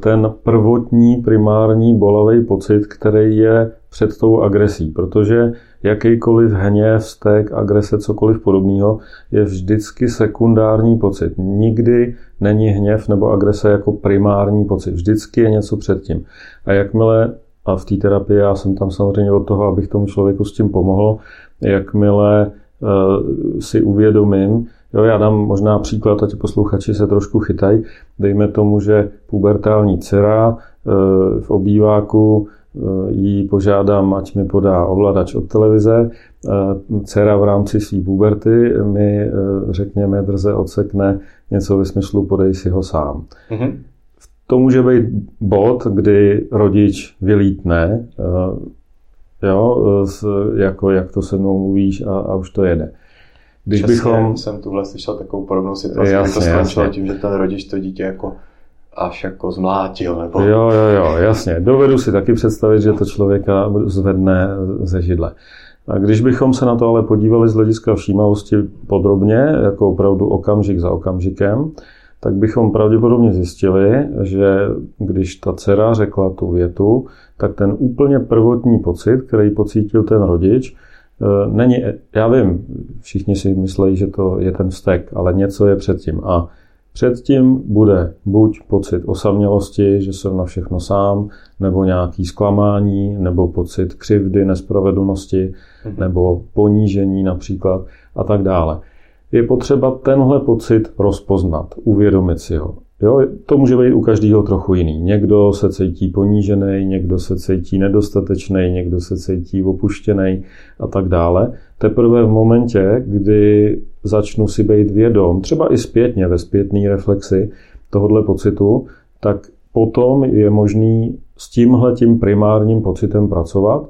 ten 0.00 0.32
prvotní, 0.42 1.16
primární 1.16 1.98
bolavý 1.98 2.44
pocit, 2.44 2.86
který 2.86 3.36
je 3.36 3.72
před 3.90 4.18
tou 4.18 4.40
agresí. 4.40 4.90
Protože 4.90 5.52
jakýkoliv 5.82 6.52
hněv, 6.52 7.04
stek, 7.04 7.52
agrese, 7.52 7.98
cokoliv 7.98 8.42
podobného, 8.42 8.98
je 9.32 9.44
vždycky 9.44 10.08
sekundární 10.08 10.98
pocit. 10.98 11.32
Nikdy 11.38 12.14
není 12.40 12.68
hněv 12.68 13.08
nebo 13.08 13.30
agrese 13.30 13.70
jako 13.70 13.92
primární 13.92 14.64
pocit. 14.64 14.94
Vždycky 14.94 15.40
je 15.40 15.50
něco 15.50 15.76
předtím. 15.76 16.24
A 16.66 16.72
jakmile, 16.72 17.34
a 17.64 17.76
v 17.76 17.84
té 17.84 17.96
terapii 17.96 18.38
já 18.38 18.54
jsem 18.54 18.74
tam 18.74 18.90
samozřejmě 18.90 19.32
od 19.32 19.40
toho, 19.40 19.64
abych 19.64 19.88
tomu 19.88 20.06
člověku 20.06 20.44
s 20.44 20.52
tím 20.52 20.68
pomohl, 20.68 21.16
jakmile 21.60 22.50
uh, 22.80 23.60
si 23.60 23.82
uvědomím, 23.82 24.66
Jo, 24.94 25.04
já 25.04 25.18
dám 25.18 25.34
možná 25.34 25.78
příklad, 25.78 26.22
a 26.22 26.26
ti 26.26 26.36
posluchači 26.36 26.94
se 26.94 27.06
trošku 27.06 27.38
chytají. 27.38 27.82
Dejme 28.18 28.48
tomu, 28.48 28.80
že 28.80 29.10
pubertální 29.26 29.98
dcera 29.98 30.56
eh, 30.58 30.90
v 31.40 31.50
obýváku 31.50 32.48
Eh, 32.76 33.12
jí 33.12 33.48
požádám, 33.48 34.14
ať 34.14 34.34
mi 34.34 34.44
podá 34.44 34.84
ovladač 34.84 35.34
od 35.34 35.48
televize. 35.48 36.10
Eh, 36.10 36.50
dcera 37.04 37.36
v 37.36 37.44
rámci 37.44 37.80
své 37.80 38.00
puberty 38.00 38.72
mi, 38.82 39.30
řekněme, 39.70 40.22
drze 40.22 40.54
odsekne 40.54 41.20
něco 41.50 41.78
ve 41.78 41.84
smyslu 41.84 42.26
podej 42.26 42.54
si 42.54 42.70
ho 42.70 42.82
sám. 42.82 43.24
Mm-hmm. 43.50 43.72
To 44.46 44.58
může 44.58 44.82
být 44.82 45.04
bod, 45.40 45.86
kdy 45.86 46.48
rodič 46.52 47.16
vylítne, 47.20 48.06
jo, 49.42 50.06
jako 50.56 50.90
jak 50.90 51.12
to 51.12 51.22
se 51.22 51.36
mnou 51.36 51.58
mluvíš 51.58 52.02
a, 52.06 52.18
a 52.18 52.34
už 52.34 52.50
to 52.50 52.64
jede. 52.64 52.92
Když 53.64 53.82
Přesně, 53.82 53.94
bychom... 53.94 54.36
jsem 54.36 54.60
tuhle 54.60 54.84
slyšel 54.84 55.14
takovou 55.14 55.46
podobnou 55.46 55.74
situaci, 55.74 56.12
jasně, 56.12 56.32
kdy 56.32 56.34
to 56.34 56.40
skončilo 56.40 56.88
tím, 56.88 57.06
že 57.06 57.14
ten 57.14 57.32
rodič 57.32 57.64
to 57.64 57.78
dítě 57.78 58.02
jako 58.02 58.32
až 58.96 59.24
jako 59.24 59.52
zmlátil. 59.52 60.18
Nebo... 60.18 60.40
Jo, 60.40 60.70
jo, 60.70 60.88
jo, 60.96 61.16
jasně. 61.16 61.60
Dovedu 61.60 61.98
si 61.98 62.12
taky 62.12 62.32
představit, 62.32 62.82
že 62.82 62.92
to 62.92 63.04
člověka 63.04 63.72
zvedne 63.84 64.48
ze 64.82 65.02
židle. 65.02 65.32
A 65.88 65.98
když 65.98 66.20
bychom 66.20 66.54
se 66.54 66.66
na 66.66 66.76
to 66.76 66.88
ale 66.88 67.02
podívali 67.02 67.48
z 67.48 67.54
hlediska 67.54 67.94
všímavosti 67.94 68.56
podrobně, 68.86 69.54
jako 69.62 69.90
opravdu 69.90 70.28
okamžik 70.28 70.78
za 70.80 70.90
okamžikem, 70.90 71.70
tak 72.20 72.34
bychom 72.34 72.72
pravděpodobně 72.72 73.32
zjistili, 73.32 74.08
že 74.22 74.58
když 74.98 75.36
ta 75.36 75.52
dcera 75.52 75.94
řekla 75.94 76.30
tu 76.30 76.50
větu, 76.50 77.06
tak 77.38 77.54
ten 77.54 77.74
úplně 77.78 78.20
prvotní 78.20 78.78
pocit, 78.78 79.22
který 79.22 79.50
pocítil 79.50 80.02
ten 80.02 80.22
rodič, 80.22 80.76
není, 81.50 81.76
já 82.14 82.28
vím, 82.28 82.66
všichni 83.00 83.36
si 83.36 83.54
myslí, 83.54 83.96
že 83.96 84.06
to 84.06 84.40
je 84.40 84.52
ten 84.52 84.68
vztek, 84.68 85.10
ale 85.14 85.32
něco 85.32 85.66
je 85.66 85.76
předtím. 85.76 86.20
A 86.24 86.48
předtím 86.92 87.62
bude 87.64 88.14
buď 88.24 88.60
pocit 88.68 89.02
osamělosti, 89.06 90.00
že 90.00 90.12
jsem 90.12 90.36
na 90.36 90.44
všechno 90.44 90.80
sám, 90.80 91.28
nebo 91.60 91.84
nějaký 91.84 92.24
zklamání, 92.24 93.16
nebo 93.18 93.48
pocit 93.48 93.94
křivdy, 93.94 94.44
nespravedlnosti, 94.44 95.52
mhm. 95.84 95.94
nebo 95.98 96.42
ponížení 96.54 97.22
například 97.22 97.86
a 98.16 98.24
tak 98.24 98.42
dále 98.42 98.80
je 99.34 99.42
potřeba 99.42 99.90
tenhle 99.90 100.40
pocit 100.40 100.92
rozpoznat, 100.98 101.74
uvědomit 101.84 102.38
si 102.38 102.56
ho. 102.56 102.74
Jo, 103.02 103.20
to 103.46 103.58
může 103.58 103.76
být 103.76 103.92
u 103.92 104.00
každého 104.00 104.42
trochu 104.42 104.74
jiný. 104.74 105.00
Někdo 105.00 105.52
se 105.52 105.72
cítí 105.72 106.08
ponížený, 106.08 106.84
někdo 106.84 107.18
se 107.18 107.38
cítí 107.38 107.78
nedostatečný, 107.78 108.70
někdo 108.70 109.00
se 109.00 109.16
cítí 109.16 109.62
opuštěný 109.62 110.44
a 110.80 110.86
tak 110.86 111.08
dále. 111.08 111.52
Teprve 111.78 112.24
v 112.24 112.28
momentě, 112.28 113.04
kdy 113.06 113.78
začnu 114.04 114.48
si 114.48 114.62
být 114.62 114.90
vědom, 114.90 115.40
třeba 115.40 115.72
i 115.72 115.78
zpětně 115.78 116.28
ve 116.28 116.38
zpětné 116.38 116.88
reflexi 116.88 117.50
tohohle 117.90 118.22
pocitu, 118.22 118.86
tak 119.20 119.36
potom 119.72 120.24
je 120.24 120.50
možný 120.50 121.18
s 121.36 121.50
tímhle 121.50 121.92
tím 121.92 122.18
primárním 122.18 122.82
pocitem 122.82 123.28
pracovat 123.28 123.88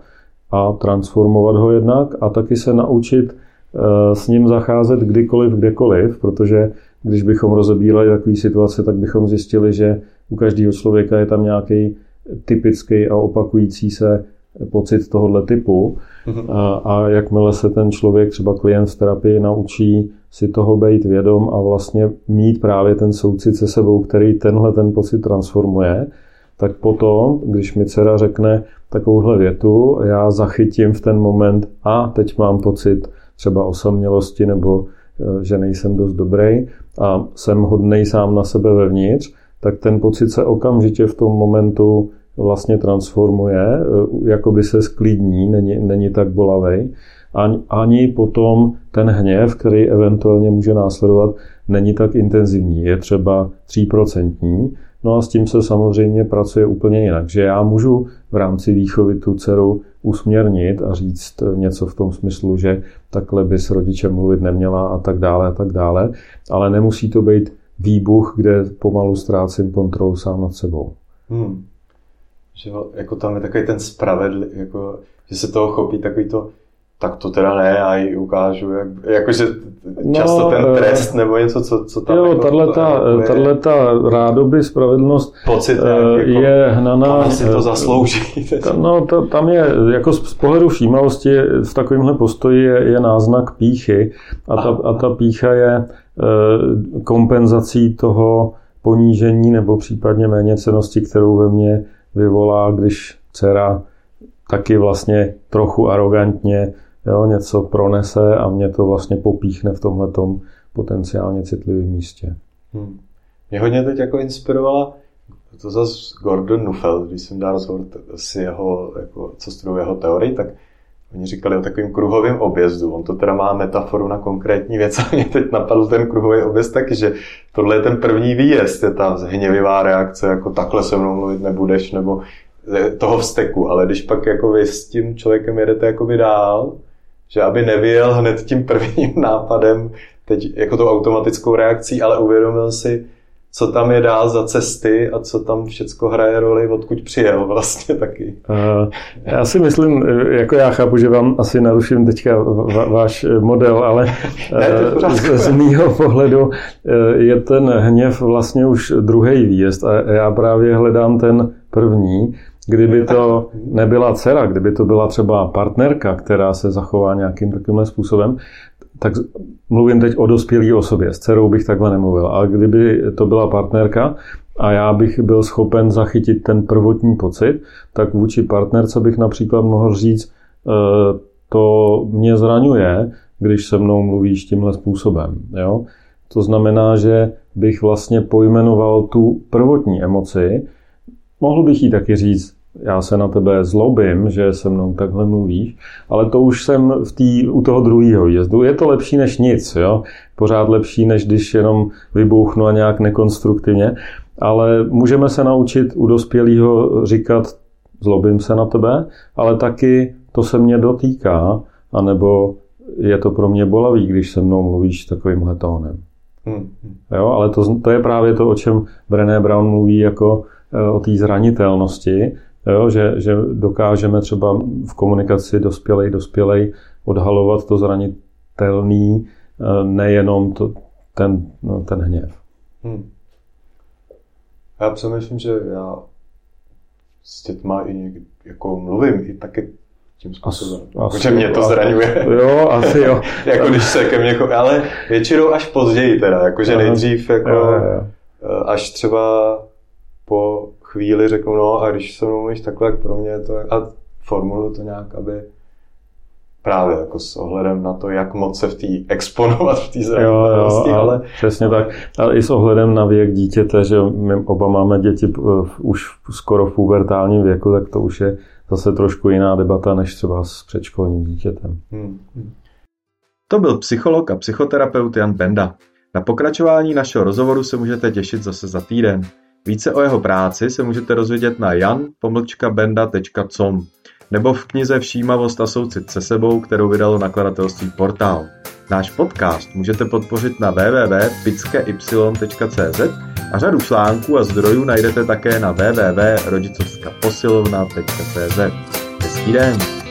a 0.51 0.73
transformovat 0.73 1.57
ho 1.57 1.73
jednak 1.73 2.15
a 2.21 2.29
taky 2.29 2.57
se 2.57 2.75
naučit 2.75 3.35
Eh, 3.75 4.15
s 4.15 4.29
ním 4.29 4.49
zacházet 4.49 5.01
kdykoliv, 5.01 5.53
kdekoliv, 5.53 6.19
protože 6.19 6.73
když 7.05 7.23
bychom 7.23 7.53
rozebírali 7.53 8.09
takové 8.09 8.37
situace, 8.37 8.83
tak 8.83 8.95
bychom 8.95 9.29
zjistili, 9.29 9.73
že 9.73 10.01
u 10.29 10.37
každého 10.37 10.73
člověka 10.73 11.19
je 11.19 11.27
tam 11.27 11.43
nějaký 11.45 11.97
typický 12.45 13.09
a 13.09 13.17
opakující 13.17 13.91
se 13.91 14.25
pocit 14.71 15.09
tohohle 15.09 15.43
typu. 15.43 15.97
Mm-hmm. 16.27 16.45
A, 16.49 16.75
a 16.75 17.09
jakmile 17.09 17.53
se 17.53 17.71
ten 17.71 17.91
člověk, 17.91 18.31
třeba 18.31 18.55
klient 18.55 18.87
v 18.87 18.99
terapii, 18.99 19.41
naučí 19.41 20.13
si 20.31 20.49
toho 20.49 20.77
být 20.77 21.05
vědom 21.05 21.51
a 21.53 21.61
vlastně 21.61 22.11
mít 22.29 22.61
právě 22.61 22.95
ten 22.95 23.13
soucit 23.13 23.57
se 23.57 23.69
sebou, 23.69 24.03
který 24.03 24.35
tenhle 24.35 24.73
ten 24.73 24.93
pocit 24.93 25.19
transformuje, 25.19 26.07
tak 26.57 26.77
potom, 26.77 27.41
když 27.45 27.75
mi 27.75 27.87
dcera 27.87 28.17
řekne 28.17 28.63
takovouhle 28.91 29.39
větu, 29.39 30.01
já 30.05 30.31
zachytím 30.31 30.93
v 30.93 31.01
ten 31.01 31.19
moment 31.19 31.69
a 31.85 32.09
teď 32.09 32.39
mám 32.39 32.59
pocit 32.59 33.09
třeba 33.37 33.65
osamělosti 33.65 34.47
nebo 34.47 34.87
že 35.43 35.59
nejsem 35.59 35.97
dost 35.97 36.15
dobrý 36.15 36.67
a 37.01 37.25
jsem 37.35 37.63
hodnej 37.63 38.07
sám 38.07 38.35
na 38.35 38.45
sebe 38.45 38.75
vevnitř, 38.75 39.33
tak 39.61 39.79
ten 39.79 40.01
pocit 40.01 40.29
se 40.29 40.45
okamžitě 40.45 41.07
v 41.07 41.15
tom 41.15 41.33
momentu 41.33 42.11
vlastně 42.37 42.79
transformuje, 42.79 43.65
eh, 43.65 44.31
jako 44.31 44.53
by 44.53 44.63
se 44.63 44.83
sklidní, 44.83 45.51
není, 45.51 45.79
není 45.79 46.11
tak 46.11 46.31
bolavý. 46.31 46.93
Ani, 47.35 47.59
ani 47.71 48.09
potom 48.09 48.73
ten 48.91 49.11
hněv, 49.11 49.55
který 49.55 49.91
eventuálně 49.91 50.51
může 50.51 50.75
následovat, 50.75 51.35
není 51.69 51.95
tak 51.95 52.15
intenzivní. 52.15 52.85
Je 52.85 52.97
třeba 52.97 53.51
3%. 53.67 54.71
No 55.05 55.17
a 55.17 55.23
s 55.23 55.29
tím 55.29 55.47
se 55.47 55.63
samozřejmě 55.63 56.25
pracuje 56.25 56.67
úplně 56.67 57.03
jinak. 57.03 57.29
Že 57.29 57.43
já 57.43 57.63
můžu 57.63 58.07
v 58.33 58.37
rámci 58.37 58.73
výchovy 58.73 59.15
tu 59.15 59.35
dceru 59.35 59.83
usměrnit 60.03 60.83
a 60.83 60.95
říct 60.95 61.35
něco 61.55 61.87
v 61.87 61.95
tom 61.95 62.13
smyslu, 62.13 62.57
že 62.57 62.83
takhle 63.11 63.45
by 63.45 63.59
s 63.59 63.71
rodičem 63.71 64.15
mluvit 64.15 64.41
neměla 64.41 64.89
a 64.89 64.99
tak 64.99 65.19
dále 65.19 65.49
a 65.49 65.53
tak 65.53 65.73
dále, 65.73 66.11
ale 66.51 66.71
nemusí 66.71 67.11
to 67.11 67.23
být 67.23 67.53
výbuch, 67.79 68.35
kde 68.37 68.65
pomalu 68.65 69.17
ztrácím 69.17 69.73
kontrolu 69.73 70.17
sám 70.17 70.41
nad 70.41 70.55
sebou. 70.55 70.93
Hmm. 71.31 71.65
Že 72.55 72.71
jako 72.95 73.17
tam 73.17 73.35
je 73.35 73.41
takový 73.41 73.67
ten 73.67 73.81
spravedlivý, 73.81 74.59
jako, 74.59 74.99
že 75.31 75.37
se 75.37 75.53
toho 75.53 75.69
chopí 75.69 75.99
takový 75.99 76.29
to, 76.29 76.49
tak 77.05 77.17
to 77.17 77.31
teda 77.31 77.55
ne, 77.55 77.75
já 77.79 77.97
ji 77.97 78.17
ukážu, 78.17 78.73
jak, 78.73 78.89
jakože 79.05 79.47
často 80.15 80.39
no, 80.39 80.51
ten 80.51 80.67
eh, 80.73 80.79
trest 80.79 81.15
nebo 81.15 81.39
něco, 81.39 81.63
co, 81.63 81.85
co 81.85 82.01
tam... 82.01 82.17
Jo, 82.17 82.25
jako, 82.25 82.67
tato, 82.73 83.55
ta 83.55 83.75
rádoby 84.11 84.63
spravedlnost 84.63 85.35
Pocit, 85.47 85.79
eh, 85.79 86.19
jako, 86.19 86.41
je 86.41 86.69
hnaná... 86.71 87.31
si 87.31 87.45
to 87.45 87.59
eh, 87.59 87.63
zaslouží. 87.63 88.47
No, 88.77 89.07
to, 89.07 89.27
tam 89.27 89.49
je, 89.49 89.67
jako 89.93 90.13
z 90.13 90.35
pohledu 90.35 90.69
všímavosti 90.69 91.31
v 91.65 91.75
takovémhle 91.75 92.15
postoji 92.15 92.65
je, 92.65 92.83
je 92.85 93.01
náznak 93.01 93.51
píchy 93.51 94.13
a 94.49 94.57
ta, 94.57 94.79
a 94.85 94.93
ta 94.93 95.11
pícha 95.11 95.53
je 95.53 95.85
kompenzací 97.05 97.95
toho 97.95 98.53
ponížení 98.83 99.51
nebo 99.51 99.77
případně 99.77 100.29
méněcenosti, 100.29 101.01
kterou 101.01 101.37
ve 101.37 101.49
mně 101.49 101.85
vyvolá, 102.15 102.71
když 102.71 103.19
dcera 103.33 103.83
taky 104.51 104.77
vlastně 104.77 105.35
trochu 105.51 105.91
arrogantně 105.91 106.73
jo, 107.07 107.27
něco 107.27 107.63
pronese 107.63 108.37
a 108.37 108.49
mě 108.49 108.69
to 108.69 108.87
vlastně 108.87 109.17
popíchne 109.17 109.73
v 109.73 109.81
tomhle 109.81 110.09
potenciálně 110.73 111.43
citlivém 111.43 111.91
místě. 111.91 112.37
Hmm. 112.73 112.99
Mě 113.51 113.61
hodně 113.61 113.83
teď 113.83 113.99
jako 113.99 114.19
inspirovala 114.19 114.97
to 115.63 115.71
zase 115.71 116.15
Gordon 116.23 116.65
Nuffel, 116.65 117.07
když 117.07 117.23
jsem 117.23 117.39
dal 117.39 117.53
rozhovor 117.53 117.87
si 118.17 118.43
jeho, 118.43 118.93
jako, 119.01 119.33
co 119.39 119.51
studuju 119.51 119.79
jeho 119.79 119.95
teorii, 119.95 120.33
tak 120.33 120.47
oni 121.15 121.27
říkali 121.27 121.57
o 121.57 121.63
takovým 121.63 121.93
kruhovém 121.93 122.41
objezdu. 122.41 122.93
On 122.93 123.03
to 123.03 123.15
teda 123.15 123.35
má 123.35 123.53
metaforu 123.53 124.09
na 124.09 124.19
konkrétní 124.19 124.79
věc 124.79 124.99
a 124.99 125.09
mě 125.13 125.25
teď 125.25 125.53
napadl 125.53 125.87
ten 125.87 126.07
kruhový 126.07 126.43
objezd 126.43 126.75
taky, 126.75 126.95
že 126.95 127.15
tohle 127.55 127.77
je 127.77 127.83
ten 127.83 127.97
první 127.97 128.35
výjezd, 128.35 128.83
je 128.83 128.91
ta 128.91 129.17
hněvivá 129.29 129.83
reakce, 129.83 130.27
jako 130.27 130.51
takhle 130.51 130.83
se 130.83 130.97
mnou 130.97 131.15
mluvit 131.15 131.41
nebudeš, 131.41 131.93
nebo 131.93 132.23
toho 132.99 133.19
vzteku, 133.19 133.71
ale 133.71 133.87
když 133.87 134.03
pak 134.03 134.27
jako 134.27 134.53
vy 134.53 134.67
s 134.67 134.89
tím 134.89 135.17
člověkem 135.17 135.59
jedete 135.59 135.87
jako 135.87 136.07
dál, 136.07 136.73
že 137.35 137.43
aby 137.43 137.67
nevyjel 137.67 138.15
hned 138.15 138.45
tím 138.45 138.65
prvním 138.65 139.13
nápadem, 139.21 139.91
teď 140.25 140.57
jako 140.57 140.77
tou 140.77 140.89
automatickou 140.89 141.57
reakcí, 141.57 142.03
ale 142.03 142.19
uvědomil 142.19 142.73
si, 142.73 143.05
co 143.53 143.73
tam 143.73 143.91
je 143.91 144.01
dál 144.01 144.29
za 144.29 144.45
cesty 144.45 145.11
a 145.11 145.19
co 145.19 145.41
tam 145.41 145.67
všecko 145.67 146.09
hraje 146.09 146.41
roli, 146.41 146.69
odkud 146.69 147.01
přijel 147.01 147.47
vlastně 147.49 147.95
taky. 147.95 148.35
Uh, 148.49 148.89
já 149.25 149.45
si 149.45 149.59
myslím, 149.59 150.03
jako 150.31 150.55
já 150.55 150.71
chápu, 150.71 150.97
že 150.97 151.09
vám 151.09 151.35
asi 151.39 151.61
naruším 151.61 152.07
teďka 152.07 152.43
váš 152.89 153.27
model, 153.41 153.79
ale 153.79 154.07
ne, 154.59 155.17
z, 155.17 155.39
z 155.39 155.51
mýho 155.51 155.91
pohledu 155.95 156.51
je 157.17 157.41
ten 157.41 157.71
hněv 157.71 158.21
vlastně 158.21 158.67
už 158.67 158.93
druhý 159.01 159.47
výjezd 159.47 159.85
a 159.85 160.13
já 160.13 160.31
právě 160.31 160.77
hledám 160.77 161.19
ten 161.19 161.55
první, 161.71 162.35
Kdyby 162.69 163.05
to 163.05 163.49
nebyla 163.65 164.15
dcera, 164.15 164.47
kdyby 164.47 164.73
to 164.73 164.85
byla 164.85 165.07
třeba 165.07 165.49
partnerka, 165.49 166.15
která 166.15 166.55
se 166.55 166.71
zachová 166.71 167.15
nějakým 167.15 167.53
takovým 167.53 167.87
způsobem, 167.87 168.37
tak 168.99 169.13
mluvím 169.71 170.01
teď 170.01 170.17
o 170.17 170.27
dospělé 170.27 170.75
osobě. 170.75 171.13
S 171.13 171.19
dcerou 171.19 171.49
bych 171.49 171.65
takhle 171.65 171.91
nemluvil. 171.91 172.27
Ale 172.27 172.49
kdyby 172.49 173.03
to 173.17 173.27
byla 173.27 173.47
partnerka 173.47 174.15
a 174.57 174.73
já 174.73 174.93
bych 174.93 175.21
byl 175.21 175.43
schopen 175.43 175.91
zachytit 175.91 176.43
ten 176.43 176.63
prvotní 176.63 177.17
pocit, 177.17 177.63
tak 177.93 178.15
vůči 178.15 178.43
partnerce 178.43 179.01
bych 179.01 179.19
například 179.19 179.63
mohl 179.63 179.95
říct, 179.95 180.25
e, 180.25 180.31
to 181.49 182.07
mě 182.13 182.37
zraňuje, 182.37 183.13
když 183.39 183.67
se 183.67 183.79
mnou 183.79 184.03
mluvíš 184.03 184.45
tímhle 184.45 184.73
způsobem. 184.73 185.35
Jo? 185.61 185.85
To 186.33 186.43
znamená, 186.43 186.97
že 186.97 187.33
bych 187.55 187.83
vlastně 187.83 188.21
pojmenoval 188.21 189.03
tu 189.03 189.41
prvotní 189.51 190.03
emoci, 190.03 190.67
Mohl 191.45 191.63
bych 191.63 191.83
jí 191.83 191.91
taky 191.91 192.17
říct, 192.17 192.54
já 192.83 193.03
se 193.03 193.17
na 193.17 193.29
tebe 193.29 193.65
zlobím, 193.65 194.31
že 194.31 194.53
se 194.53 194.71
mnou 194.71 194.95
takhle 194.95 195.27
mluvíš, 195.27 195.77
ale 196.09 196.31
to 196.31 196.41
už 196.41 196.65
jsem 196.65 196.93
v 197.05 197.13
tý, 197.13 197.49
u 197.49 197.63
toho 197.63 197.81
druhého 197.81 198.29
jezdu. 198.29 198.63
Je 198.63 198.75
to 198.75 198.89
lepší 198.89 199.17
než 199.17 199.39
nic, 199.39 199.77
jo? 199.77 200.03
pořád 200.37 200.69
lepší, 200.69 201.07
než 201.07 201.27
když 201.27 201.55
jenom 201.55 201.89
vybuchnu 202.15 202.67
a 202.67 202.73
nějak 202.73 203.01
nekonstruktivně, 203.01 203.95
ale 204.39 204.85
můžeme 204.85 205.29
se 205.29 205.45
naučit 205.45 205.93
u 205.95 206.07
dospělého 206.07 207.07
říkat, 207.07 207.47
zlobím 208.01 208.41
se 208.41 208.55
na 208.55 208.67
tebe, 208.67 209.07
ale 209.37 209.57
taky 209.57 210.15
to 210.33 210.43
se 210.43 210.59
mě 210.59 210.79
dotýká, 210.79 211.61
anebo 211.93 212.55
je 212.97 213.19
to 213.19 213.31
pro 213.31 213.49
mě 213.49 213.67
bolavý, 213.67 214.07
když 214.07 214.31
se 214.31 214.41
mnou 214.41 214.63
mluvíš 214.63 215.05
takovýmhle 215.05 215.57
tónem. 215.57 215.99
Hmm. 216.47 216.71
Jo, 217.17 217.27
ale 217.27 217.51
to, 217.51 217.79
to 217.81 217.91
je 217.91 218.03
právě 218.03 218.35
to, 218.35 218.49
o 218.49 218.55
čem 218.55 218.85
Brené 219.09 219.41
Brown 219.41 219.71
mluví 219.71 219.99
jako 219.99 220.45
Eh, 220.75 220.91
o 220.91 221.01
té 221.01 221.17
zranitelnosti, 221.17 222.33
jo, 222.67 222.91
že, 222.91 223.15
že 223.17 223.37
dokážeme 223.53 224.21
třeba 224.21 224.53
v 224.89 224.95
komunikaci 224.97 225.61
dospělej, 225.61 226.11
dospělej 226.11 226.73
odhalovat 227.05 227.67
to 227.67 227.79
zranitelný, 227.79 229.29
eh, 229.61 229.85
nejenom 229.85 230.53
to, 230.53 230.73
ten, 231.15 231.47
no, 231.63 231.81
ten 231.81 232.01
hněv. 232.01 232.39
Hmm. 232.83 233.11
Já 234.81 234.91
přemýšlím, 234.91 235.39
že 235.39 235.51
já 235.73 235.97
s 237.23 237.43
dětma 237.43 237.83
i 237.83 237.95
někdy, 237.95 238.21
jako 238.45 238.81
mluvím 238.81 239.31
i 239.31 239.35
taky 239.35 239.71
tím 240.19 240.35
způsobem. 240.35 240.89
Asi, 240.99 241.23
že 241.23 241.31
mě 241.31 241.49
to 241.49 241.63
zraňuje. 241.63 242.27
Jo, 242.41 242.69
asi 242.69 242.99
jo. 242.99 243.23
jako 243.47 243.69
když 243.69 243.85
se 243.85 244.05
ke 244.05 244.19
mně, 244.19 244.39
ale 244.39 244.83
většinou 245.09 245.53
až 245.53 245.67
později 245.67 246.21
teda, 246.21 246.45
jakože 246.45 246.77
nejdřív 246.77 247.31
jako... 247.31 247.49
Jo, 247.49 247.67
jo 247.67 248.07
až 248.67 248.91
třeba 248.91 249.59
po 250.25 250.64
chvíli 250.95 251.29
řeknu, 251.29 251.57
no 251.57 251.81
a 251.81 251.91
když 251.91 252.19
se 252.19 252.25
mnou 252.25 252.51
takhle, 252.65 252.91
jak 252.91 253.03
pro 253.03 253.17
mě 253.17 253.31
je 253.31 253.41
to, 253.41 253.75
a 253.75 253.89
formuluju 254.21 254.75
to 254.75 254.83
nějak, 254.83 255.15
aby 255.15 255.43
právě 256.63 256.97
jako 256.97 257.19
s 257.19 257.37
ohledem 257.37 257.83
na 257.83 257.93
to, 257.93 258.11
jak 258.11 258.35
moc 258.35 258.61
se 258.61 258.69
v 258.69 258.75
té 258.75 259.15
exponovat 259.15 259.79
v 259.79 259.93
té 259.93 260.03
zranitelnosti. 260.03 260.91
Ale 260.91 261.21
přesně 261.37 261.69
tak. 261.69 261.87
Ale 262.19 262.37
i 262.37 262.43
s 262.43 262.51
ohledem 262.51 262.95
na 262.95 263.05
věk 263.05 263.33
dítěte, 263.33 263.85
že 263.85 264.03
my 264.03 264.35
oba 264.35 264.69
máme 264.69 264.99
děti 264.99 265.33
už 265.81 266.07
skoro 266.31 266.67
v 266.67 266.75
pubertálním 266.75 267.43
věku, 267.43 267.73
tak 267.73 267.89
to 267.89 268.01
už 268.01 268.21
je 268.21 268.39
zase 268.71 268.93
trošku 268.93 269.31
jiná 269.31 269.57
debata, 269.57 269.95
než 269.95 270.15
třeba 270.15 270.45
s 270.45 270.63
předškolním 270.63 271.25
dítětem. 271.25 271.81
Hmm. 271.91 272.19
To 273.49 273.59
byl 273.61 273.79
psycholog 273.79 274.31
a 274.31 274.37
psychoterapeut 274.37 275.17
Jan 275.17 275.33
Benda. 275.33 275.75
Na 276.15 276.21
pokračování 276.21 276.95
našeho 276.95 277.25
rozhovoru 277.25 277.65
se 277.65 277.77
můžete 277.77 278.11
těšit 278.11 278.43
zase 278.43 278.69
za 278.69 278.81
týden. 278.81 279.23
Více 279.69 279.93
o 279.93 280.01
jeho 280.01 280.21
práci 280.21 280.71
se 280.71 280.83
můžete 280.83 281.15
dozvědět 281.15 281.59
na 281.59 281.73
jan-benda.com 281.73 283.87
nebo 284.31 284.55
v 284.55 284.65
knize 284.65 285.01
Všímavost 285.01 285.61
a 285.61 285.67
soucit 285.67 286.11
se 286.11 286.21
sebou, 286.21 286.61
kterou 286.61 286.89
vydalo 286.89 287.19
nakladatelství 287.19 287.91
Portál. 287.91 288.47
Náš 288.91 289.11
podcast 289.11 289.75
můžete 289.75 290.05
podpořit 290.05 290.61
na 290.61 290.71
www.pickey.cz 290.71 293.01
a 293.53 293.59
řadu 293.59 293.81
článků 293.81 294.39
a 294.39 294.45
zdrojů 294.45 294.85
najdete 294.85 295.25
také 295.25 295.59
na 295.59 295.73
www.rodicovskaposilovna.cz. 295.73 298.59
Hezký 299.23 299.53
den! 299.53 300.04